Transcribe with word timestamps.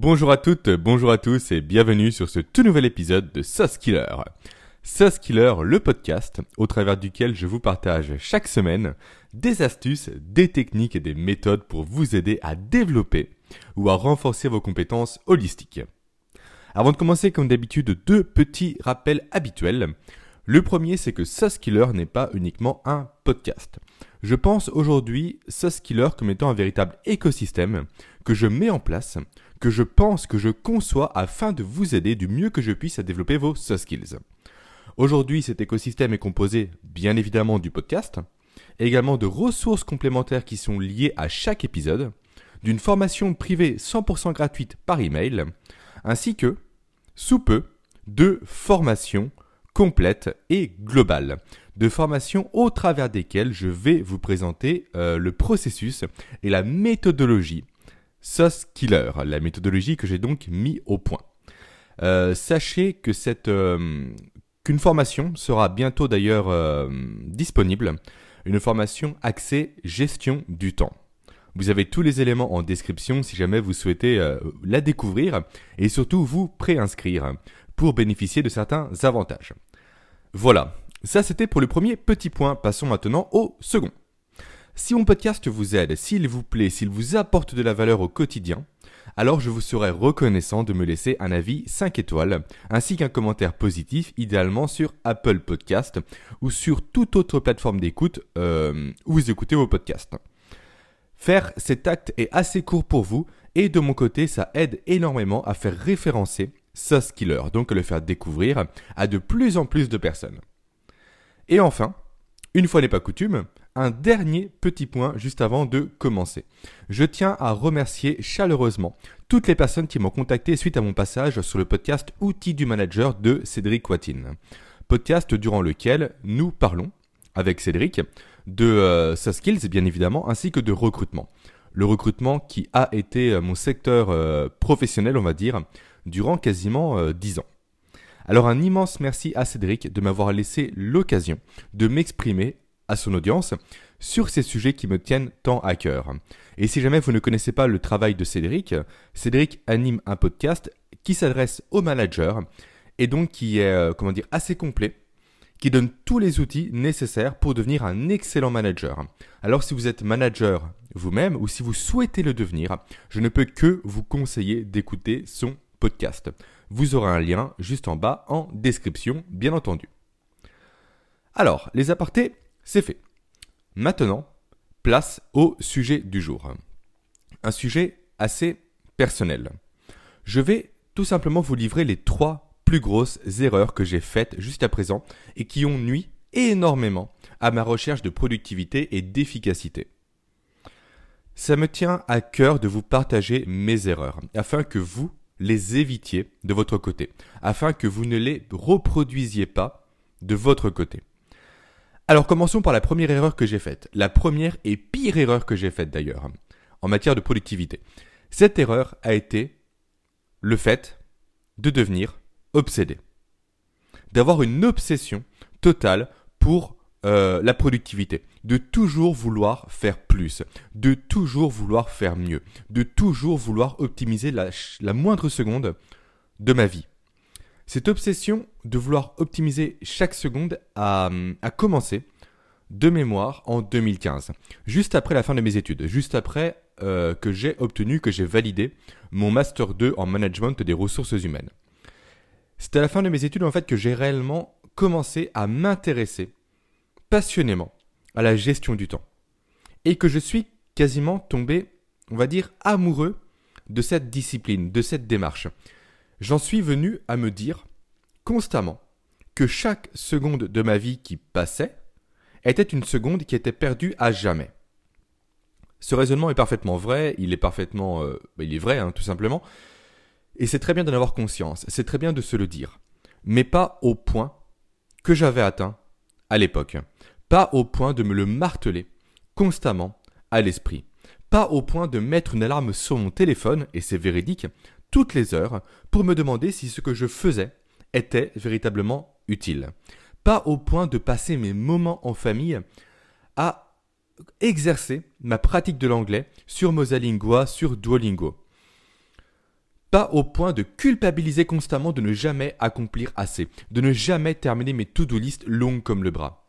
Bonjour 0.00 0.30
à 0.30 0.36
toutes, 0.36 0.70
bonjour 0.70 1.10
à 1.10 1.18
tous 1.18 1.50
et 1.50 1.60
bienvenue 1.60 2.12
sur 2.12 2.28
ce 2.28 2.38
tout 2.38 2.62
nouvel 2.62 2.84
épisode 2.84 3.32
de 3.32 3.42
Sauce 3.42 3.78
Killer. 3.78 4.06
Sauce 4.84 5.18
Killer, 5.18 5.54
le 5.64 5.80
podcast 5.80 6.40
au 6.56 6.68
travers 6.68 6.96
duquel 6.96 7.34
je 7.34 7.48
vous 7.48 7.58
partage 7.58 8.12
chaque 8.18 8.46
semaine 8.46 8.94
des 9.34 9.60
astuces, 9.60 10.08
des 10.20 10.52
techniques 10.52 10.94
et 10.94 11.00
des 11.00 11.14
méthodes 11.14 11.64
pour 11.64 11.82
vous 11.82 12.14
aider 12.14 12.38
à 12.42 12.54
développer 12.54 13.30
ou 13.74 13.90
à 13.90 13.96
renforcer 13.96 14.46
vos 14.46 14.60
compétences 14.60 15.18
holistiques. 15.26 15.80
Avant 16.76 16.92
de 16.92 16.96
commencer, 16.96 17.32
comme 17.32 17.48
d'habitude, 17.48 17.98
deux 18.06 18.22
petits 18.22 18.76
rappels 18.84 19.26
habituels. 19.32 19.94
Le 20.44 20.62
premier, 20.62 20.96
c'est 20.96 21.12
que 21.12 21.24
Sauce 21.24 21.58
Killer 21.58 21.86
n'est 21.92 22.06
pas 22.06 22.30
uniquement 22.34 22.82
un 22.84 23.08
podcast. 23.24 23.80
Je 24.22 24.36
pense 24.36 24.68
aujourd'hui 24.68 25.40
Sauce 25.48 25.80
Killer 25.80 26.08
comme 26.16 26.30
étant 26.30 26.50
un 26.50 26.54
véritable 26.54 26.98
écosystème 27.04 27.86
que 28.24 28.34
je 28.34 28.46
mets 28.46 28.70
en 28.70 28.78
place, 28.78 29.18
que 29.60 29.70
je 29.70 29.82
pense, 29.82 30.26
que 30.26 30.38
je 30.38 30.50
conçois 30.50 31.10
afin 31.16 31.52
de 31.52 31.62
vous 31.62 31.94
aider 31.94 32.14
du 32.14 32.28
mieux 32.28 32.50
que 32.50 32.62
je 32.62 32.72
puisse 32.72 32.98
à 32.98 33.02
développer 33.02 33.36
vos 33.36 33.54
soft 33.54 33.82
skills. 33.82 34.18
Aujourd'hui, 34.96 35.42
cet 35.42 35.60
écosystème 35.60 36.12
est 36.12 36.18
composé 36.18 36.70
bien 36.82 37.16
évidemment 37.16 37.58
du 37.58 37.70
podcast, 37.70 38.20
également 38.78 39.16
de 39.16 39.26
ressources 39.26 39.84
complémentaires 39.84 40.44
qui 40.44 40.56
sont 40.56 40.78
liées 40.78 41.12
à 41.16 41.28
chaque 41.28 41.64
épisode, 41.64 42.12
d'une 42.62 42.78
formation 42.78 43.34
privée 43.34 43.76
100% 43.76 44.32
gratuite 44.32 44.76
par 44.86 45.00
email, 45.00 45.44
ainsi 46.04 46.34
que, 46.34 46.56
sous 47.14 47.38
peu, 47.38 47.64
de 48.06 48.40
formations 48.44 49.30
complètes 49.74 50.36
et 50.50 50.72
globales, 50.80 51.38
de 51.76 51.88
formations 51.88 52.50
au 52.52 52.70
travers 52.70 53.10
desquelles 53.10 53.52
je 53.52 53.68
vais 53.68 54.02
vous 54.02 54.18
présenter 54.18 54.86
euh, 54.96 55.18
le 55.18 55.30
processus 55.30 56.04
et 56.42 56.50
la 56.50 56.64
méthodologie 56.64 57.64
Sauce 58.20 58.66
Killer, 58.74 59.10
la 59.24 59.40
méthodologie 59.40 59.96
que 59.96 60.06
j'ai 60.06 60.18
donc 60.18 60.48
mis 60.48 60.80
au 60.86 60.98
point. 60.98 61.20
Euh, 62.02 62.34
sachez 62.34 62.94
que 62.94 63.12
cette 63.12 63.48
euh, 63.48 64.06
qu'une 64.64 64.78
formation 64.78 65.34
sera 65.34 65.68
bientôt 65.68 66.08
d'ailleurs 66.08 66.48
euh, 66.48 66.88
disponible, 67.24 67.96
une 68.44 68.60
formation 68.60 69.16
axée 69.22 69.74
gestion 69.84 70.44
du 70.48 70.74
temps. 70.74 70.92
Vous 71.54 71.70
avez 71.70 71.86
tous 71.86 72.02
les 72.02 72.20
éléments 72.20 72.54
en 72.54 72.62
description 72.62 73.22
si 73.22 73.34
jamais 73.34 73.58
vous 73.58 73.72
souhaitez 73.72 74.22
la 74.62 74.80
découvrir 74.80 75.42
et 75.76 75.88
surtout 75.88 76.24
vous 76.24 76.46
préinscrire 76.46 77.32
pour 77.74 77.94
bénéficier 77.94 78.42
de 78.42 78.48
certains 78.48 78.90
avantages. 79.02 79.54
Voilà, 80.32 80.76
ça 81.02 81.24
c'était 81.24 81.48
pour 81.48 81.60
le 81.60 81.66
premier 81.66 81.96
petit 81.96 82.30
point, 82.30 82.54
passons 82.54 82.86
maintenant 82.86 83.28
au 83.32 83.56
second. 83.60 83.90
Si 84.78 84.94
mon 84.94 85.04
podcast 85.04 85.48
vous 85.48 85.74
aide, 85.74 85.96
s'il 85.96 86.28
vous 86.28 86.44
plaît, 86.44 86.70
s'il 86.70 86.88
vous 86.88 87.16
apporte 87.16 87.52
de 87.52 87.62
la 87.62 87.74
valeur 87.74 88.00
au 88.00 88.08
quotidien, 88.08 88.64
alors 89.16 89.40
je 89.40 89.50
vous 89.50 89.60
serais 89.60 89.90
reconnaissant 89.90 90.62
de 90.62 90.72
me 90.72 90.84
laisser 90.84 91.16
un 91.18 91.32
avis 91.32 91.64
5 91.66 91.98
étoiles, 91.98 92.44
ainsi 92.70 92.96
qu'un 92.96 93.08
commentaire 93.08 93.54
positif, 93.54 94.12
idéalement 94.16 94.68
sur 94.68 94.94
Apple 95.02 95.40
Podcast 95.40 95.98
ou 96.42 96.52
sur 96.52 96.80
toute 96.80 97.16
autre 97.16 97.40
plateforme 97.40 97.80
d'écoute 97.80 98.20
euh, 98.38 98.92
où 99.04 99.14
vous 99.14 99.30
écoutez 99.32 99.56
vos 99.56 99.66
podcasts. 99.66 100.16
Faire 101.16 101.52
cet 101.56 101.88
acte 101.88 102.14
est 102.16 102.28
assez 102.30 102.62
court 102.62 102.84
pour 102.84 103.02
vous 103.02 103.26
et 103.56 103.68
de 103.68 103.80
mon 103.80 103.94
côté 103.94 104.28
ça 104.28 104.48
aide 104.54 104.80
énormément 104.86 105.42
à 105.42 105.54
faire 105.54 105.76
référencer 105.76 106.52
Sauce 106.72 107.10
Killer, 107.10 107.42
donc 107.52 107.72
à 107.72 107.74
le 107.74 107.82
faire 107.82 108.00
découvrir 108.00 108.64
à 108.94 109.08
de 109.08 109.18
plus 109.18 109.56
en 109.56 109.66
plus 109.66 109.88
de 109.88 109.96
personnes. 109.96 110.38
Et 111.48 111.58
enfin, 111.58 111.94
une 112.54 112.68
fois 112.68 112.80
n'est 112.80 112.88
pas 112.88 113.00
coutume, 113.00 113.44
un 113.78 113.90
dernier 113.90 114.50
petit 114.60 114.86
point 114.86 115.14
juste 115.16 115.40
avant 115.40 115.66
de 115.66 115.88
commencer. 115.98 116.44
Je 116.88 117.04
tiens 117.04 117.36
à 117.38 117.52
remercier 117.52 118.16
chaleureusement 118.20 118.96
toutes 119.28 119.46
les 119.46 119.54
personnes 119.54 119.86
qui 119.86 119.98
m'ont 119.98 120.10
contacté 120.10 120.56
suite 120.56 120.76
à 120.76 120.80
mon 120.80 120.92
passage 120.92 121.40
sur 121.42 121.58
le 121.58 121.64
podcast 121.64 122.12
Outils 122.20 122.54
du 122.54 122.66
manager 122.66 123.14
de 123.14 123.40
Cédric 123.44 123.88
Watine. 123.88 124.34
Podcast 124.88 125.34
durant 125.34 125.62
lequel 125.62 126.14
nous 126.24 126.50
parlons 126.50 126.90
avec 127.34 127.60
Cédric 127.60 128.00
de 128.46 128.64
euh, 128.64 129.16
soft 129.16 129.38
skills 129.38 129.68
bien 129.68 129.84
évidemment 129.84 130.28
ainsi 130.28 130.50
que 130.50 130.60
de 130.60 130.72
recrutement. 130.72 131.28
Le 131.72 131.84
recrutement 131.84 132.40
qui 132.40 132.68
a 132.72 132.88
été 132.92 133.32
euh, 133.32 133.40
mon 133.40 133.54
secteur 133.54 134.08
euh, 134.10 134.48
professionnel 134.60 135.16
on 135.16 135.22
va 135.22 135.34
dire 135.34 135.62
durant 136.06 136.38
quasiment 136.38 137.10
10 137.12 137.40
ans. 137.40 137.44
Alors 138.26 138.48
un 138.48 138.60
immense 138.62 138.98
merci 138.98 139.32
à 139.36 139.44
Cédric 139.44 139.92
de 139.92 140.00
m'avoir 140.00 140.32
laissé 140.32 140.72
l'occasion 140.74 141.38
de 141.74 141.86
m'exprimer 141.86 142.56
à 142.88 142.96
son 142.96 143.14
audience 143.14 143.54
sur 144.00 144.28
ces 144.30 144.42
sujets 144.42 144.72
qui 144.72 144.86
me 144.86 144.98
tiennent 144.98 145.30
tant 145.42 145.60
à 145.60 145.76
cœur. 145.76 146.14
Et 146.56 146.66
si 146.66 146.80
jamais 146.80 147.00
vous 147.00 147.12
ne 147.12 147.18
connaissez 147.18 147.52
pas 147.52 147.66
le 147.66 147.78
travail 147.78 148.14
de 148.14 148.24
Cédric, 148.24 148.74
Cédric 149.14 149.60
anime 149.66 150.00
un 150.06 150.16
podcast 150.16 150.70
qui 151.04 151.14
s'adresse 151.14 151.62
aux 151.70 151.82
managers 151.82 152.34
et 152.98 153.06
donc 153.06 153.30
qui 153.30 153.58
est 153.58 153.72
euh, 153.72 153.92
comment 153.92 154.12
dire 154.12 154.26
assez 154.30 154.56
complet, 154.56 154.96
qui 155.60 155.70
donne 155.70 155.90
tous 156.04 156.18
les 156.18 156.40
outils 156.40 156.70
nécessaires 156.72 157.38
pour 157.38 157.54
devenir 157.54 157.84
un 157.84 158.08
excellent 158.08 158.50
manager. 158.50 159.04
Alors 159.42 159.62
si 159.62 159.74
vous 159.74 159.86
êtes 159.86 160.02
manager 160.02 160.70
vous-même 160.94 161.36
ou 161.36 161.48
si 161.48 161.62
vous 161.62 161.74
souhaitez 161.74 162.22
le 162.22 162.34
devenir, 162.34 162.78
je 163.10 163.20
ne 163.20 163.28
peux 163.28 163.44
que 163.44 163.80
vous 163.84 164.02
conseiller 164.02 164.64
d'écouter 164.64 165.24
son 165.26 165.56
podcast. 165.80 166.30
Vous 166.70 166.94
aurez 166.94 167.10
un 167.10 167.20
lien 167.20 167.54
juste 167.58 167.88
en 167.88 167.96
bas 167.96 168.24
en 168.28 168.48
description, 168.52 169.24
bien 169.28 169.52
entendu. 169.52 169.88
Alors, 171.34 171.70
les 171.72 171.90
apartés, 171.90 172.34
c'est 172.68 172.82
fait. 172.82 173.00
Maintenant, 173.76 174.28
place 174.82 175.22
au 175.32 175.56
sujet 175.58 176.00
du 176.00 176.20
jour. 176.20 176.52
Un 177.42 177.50
sujet 177.50 177.98
assez 178.18 178.60
personnel. 178.98 179.48
Je 180.24 180.42
vais 180.42 180.74
tout 180.94 181.06
simplement 181.06 181.40
vous 181.40 181.54
livrer 181.54 181.86
les 181.86 181.96
trois 181.96 182.52
plus 182.66 182.80
grosses 182.80 183.20
erreurs 183.40 183.72
que 183.72 183.84
j'ai 183.84 184.02
faites 184.02 184.38
jusqu'à 184.38 184.68
présent 184.68 185.02
et 185.34 185.46
qui 185.46 185.64
ont 185.64 185.78
nui 185.78 186.10
énormément 186.34 187.10
à 187.40 187.52
ma 187.52 187.62
recherche 187.62 188.02
de 188.02 188.10
productivité 188.10 188.94
et 188.98 189.00
d'efficacité. 189.00 189.86
Ça 191.36 191.56
me 191.56 191.68
tient 191.68 192.04
à 192.06 192.20
cœur 192.20 192.60
de 192.60 192.68
vous 192.68 192.82
partager 192.82 193.44
mes 193.46 193.88
erreurs 193.88 194.20
afin 194.34 194.62
que 194.62 194.78
vous 194.78 195.10
les 195.38 195.78
évitiez 195.78 196.32
de 196.44 196.52
votre 196.52 196.76
côté, 196.76 197.14
afin 197.40 197.72
que 197.72 197.86
vous 197.86 198.04
ne 198.04 198.18
les 198.18 198.46
reproduisiez 198.50 199.46
pas 199.46 199.88
de 200.20 200.34
votre 200.34 200.68
côté. 200.68 201.02
Alors 202.10 202.26
commençons 202.26 202.62
par 202.62 202.72
la 202.72 202.80
première 202.80 203.10
erreur 203.10 203.36
que 203.36 203.44
j'ai 203.44 203.58
faite. 203.58 203.90
La 203.92 204.08
première 204.08 204.56
et 204.64 204.78
pire 204.78 205.18
erreur 205.18 205.44
que 205.44 205.54
j'ai 205.54 205.70
faite 205.70 205.90
d'ailleurs, 205.90 206.26
en 206.80 206.88
matière 206.88 207.14
de 207.14 207.20
productivité. 207.20 207.80
Cette 208.30 208.58
erreur 208.58 208.94
a 209.02 209.12
été 209.12 209.60
le 210.40 210.56
fait 210.56 210.98
de 211.58 211.68
devenir 211.68 212.18
obsédé. 212.54 212.98
D'avoir 214.12 214.42
une 214.42 214.64
obsession 214.64 215.22
totale 215.60 216.08
pour 216.38 216.76
euh, 217.04 217.42
la 217.42 217.52
productivité. 217.52 218.22
De 218.42 218.56
toujours 218.56 219.14
vouloir 219.14 219.66
faire 219.70 219.98
plus. 219.98 220.42
De 220.74 220.94
toujours 220.94 221.50
vouloir 221.50 221.90
faire 221.90 222.16
mieux. 222.16 222.42
De 222.70 222.84
toujours 222.84 223.36
vouloir 223.36 223.78
optimiser 223.80 224.30
la 224.30 224.92
moindre 224.94 225.28
seconde 225.28 225.74
de 226.40 226.52
ma 226.54 226.66
vie. 226.66 226.86
Cette 227.68 227.88
obsession 227.88 228.46
de 228.64 228.78
vouloir 228.78 229.12
optimiser 229.18 229.76
chaque 229.82 230.14
seconde 230.14 230.58
a, 230.74 231.10
commencé 231.58 232.02
de 232.70 232.88
mémoire 232.88 233.42
en 233.44 233.60
2015, 233.60 234.32
juste 234.66 234.94
après 234.94 235.14
la 235.14 235.22
fin 235.22 235.34
de 235.34 235.42
mes 235.42 235.58
études, 235.58 235.86
juste 235.86 236.14
après 236.14 236.56
euh, 236.82 237.14
que 237.14 237.30
j'ai 237.30 237.56
obtenu, 237.58 238.00
que 238.00 238.10
j'ai 238.10 238.24
validé 238.24 238.72
mon 239.10 239.30
Master 239.30 239.74
2 239.74 239.92
en 239.98 240.06
Management 240.06 240.62
des 240.62 240.72
ressources 240.72 241.12
humaines. 241.12 241.50
C'est 242.56 242.74
à 242.76 242.80
la 242.80 242.88
fin 242.88 243.02
de 243.02 243.10
mes 243.10 243.26
études 243.26 243.42
en 243.42 243.52
fait 243.52 243.66
que 243.66 243.76
j'ai 243.76 243.92
réellement 243.92 244.58
commencé 244.74 245.30
à 245.34 245.46
m'intéresser 245.46 246.32
passionnément 247.10 247.74
à 248.14 248.22
la 248.22 248.34
gestion 248.34 248.76
du 248.76 248.88
temps. 248.88 249.04
Et 249.84 249.96
que 249.96 250.08
je 250.08 250.18
suis 250.18 250.46
quasiment 250.74 251.18
tombé, 251.18 251.66
on 252.10 252.16
va 252.16 252.28
dire, 252.28 252.50
amoureux 252.62 253.18
de 253.68 253.82
cette 253.82 254.08
discipline, 254.08 254.72
de 254.72 254.80
cette 254.80 255.06
démarche 255.06 255.48
j'en 256.20 256.38
suis 256.38 256.60
venu 256.60 257.00
à 257.08 257.16
me 257.16 257.30
dire 257.30 257.66
constamment 258.24 258.80
que 259.34 259.46
chaque 259.46 259.88
seconde 259.94 260.44
de 260.44 260.62
ma 260.62 260.78
vie 260.78 260.98
qui 260.98 261.16
passait 261.16 261.76
était 262.44 262.62
une 262.62 262.84
seconde 262.84 263.24
qui 263.24 263.34
était 263.34 263.52
perdue 263.52 263.94
à 263.98 264.12
jamais. 264.12 264.50
Ce 265.80 265.94
raisonnement 265.94 266.30
est 266.30 266.34
parfaitement 266.34 266.76
vrai, 266.76 267.14
il 267.18 267.32
est 267.32 267.38
parfaitement, 267.38 268.02
euh, 268.02 268.20
bah, 268.36 268.44
il 268.44 268.54
est 268.54 268.58
vrai 268.58 268.78
hein, 268.78 268.90
tout 268.90 269.02
simplement, 269.02 269.42
et 270.36 270.46
c'est 270.46 270.58
très 270.58 270.74
bien 270.74 270.84
d'en 270.84 270.92
avoir 270.92 271.14
conscience, 271.14 271.64
c'est 271.68 271.84
très 271.84 271.98
bien 271.98 272.12
de 272.12 272.20
se 272.20 272.36
le 272.36 272.46
dire, 272.46 272.80
mais 273.24 273.44
pas 273.44 273.78
au 273.82 273.94
point 273.94 274.34
que 275.04 275.14
j'avais 275.14 275.40
atteint 275.40 275.76
à 276.30 276.38
l'époque, 276.38 276.76
pas 277.28 277.48
au 277.52 277.64
point 277.64 277.92
de 277.92 278.02
me 278.02 278.14
le 278.14 278.26
marteler 278.26 278.88
constamment 279.34 280.00
à 280.30 280.40
l'esprit, 280.40 280.84
pas 281.30 281.46
au 281.46 281.62
point 281.62 281.86
de 281.86 282.00
mettre 282.00 282.34
une 282.34 282.42
alarme 282.42 282.72
sur 282.72 282.96
mon 282.96 283.10
téléphone, 283.10 283.66
et 283.72 283.80
c'est 283.80 283.98
véridique, 283.98 284.46
toutes 284.90 285.14
les 285.14 285.34
heures 285.34 285.62
pour 285.90 286.04
me 286.04 286.14
demander 286.14 286.52
si 286.52 286.68
ce 286.68 286.80
que 286.80 286.94
je 286.94 287.06
faisais 287.06 287.52
était 287.92 288.32
véritablement 288.36 289.16
utile. 289.28 289.70
Pas 290.24 290.42
au 290.46 290.58
point 290.58 290.86
de 290.86 290.98
passer 290.98 291.36
mes 291.36 291.52
moments 291.52 292.06
en 292.06 292.14
famille 292.14 292.60
à 293.36 293.76
exercer 294.40 295.02
ma 295.20 295.38
pratique 295.38 295.78
de 295.78 295.86
l'anglais 295.86 296.28
sur 296.46 296.72
Mosalingua, 296.72 297.46
sur 297.46 297.76
Duolingo. 297.76 298.36
Pas 299.90 300.10
au 300.12 300.22
point 300.22 300.52
de 300.52 300.62
culpabiliser 300.62 301.46
constamment 301.46 301.92
de 301.92 302.02
ne 302.02 302.12
jamais 302.12 302.56
accomplir 302.58 303.10
assez, 303.16 303.48
de 303.70 303.80
ne 303.80 303.92
jamais 303.92 304.34
terminer 304.34 304.74
mes 304.74 304.84
to-do 304.84 305.18
list 305.18 305.44
longues 305.46 305.82
comme 305.82 306.04
le 306.04 306.10
bras. 306.10 306.46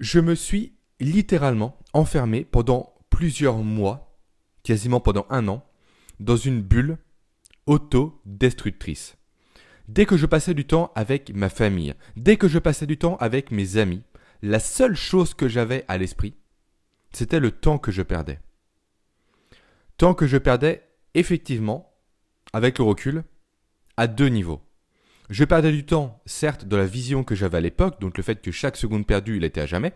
Je 0.00 0.18
me 0.18 0.34
suis 0.34 0.72
littéralement 0.98 1.78
enfermé 1.92 2.44
pendant 2.44 2.94
plusieurs 3.10 3.58
mois, 3.58 4.18
quasiment 4.64 5.00
pendant 5.00 5.26
un 5.30 5.46
an, 5.46 5.64
dans 6.20 6.36
une 6.36 6.62
bulle 6.62 6.98
auto-destructrice. 7.66 9.16
Dès 9.88 10.06
que 10.06 10.16
je 10.16 10.26
passais 10.26 10.54
du 10.54 10.66
temps 10.66 10.92
avec 10.94 11.34
ma 11.34 11.48
famille, 11.48 11.94
dès 12.16 12.36
que 12.36 12.46
je 12.46 12.58
passais 12.58 12.86
du 12.86 12.96
temps 12.96 13.16
avec 13.16 13.50
mes 13.50 13.76
amis, 13.76 14.04
la 14.42 14.60
seule 14.60 14.94
chose 14.94 15.34
que 15.34 15.48
j'avais 15.48 15.84
à 15.88 15.98
l'esprit, 15.98 16.34
c'était 17.12 17.40
le 17.40 17.50
temps 17.50 17.78
que 17.78 17.90
je 17.90 18.02
perdais. 18.02 18.38
Temps 19.96 20.14
que 20.14 20.26
je 20.26 20.38
perdais 20.38 20.86
effectivement, 21.14 21.92
avec 22.52 22.78
le 22.78 22.84
recul, 22.84 23.24
à 23.96 24.06
deux 24.06 24.28
niveaux. 24.28 24.62
Je 25.28 25.44
perdais 25.44 25.72
du 25.72 25.84
temps, 25.84 26.20
certes, 26.26 26.64
de 26.64 26.76
la 26.76 26.86
vision 26.86 27.24
que 27.24 27.34
j'avais 27.34 27.58
à 27.58 27.60
l'époque, 27.60 28.00
donc 28.00 28.16
le 28.16 28.22
fait 28.22 28.40
que 28.40 28.50
chaque 28.50 28.76
seconde 28.76 29.06
perdue, 29.06 29.36
il 29.36 29.44
était 29.44 29.60
à 29.60 29.66
jamais, 29.66 29.92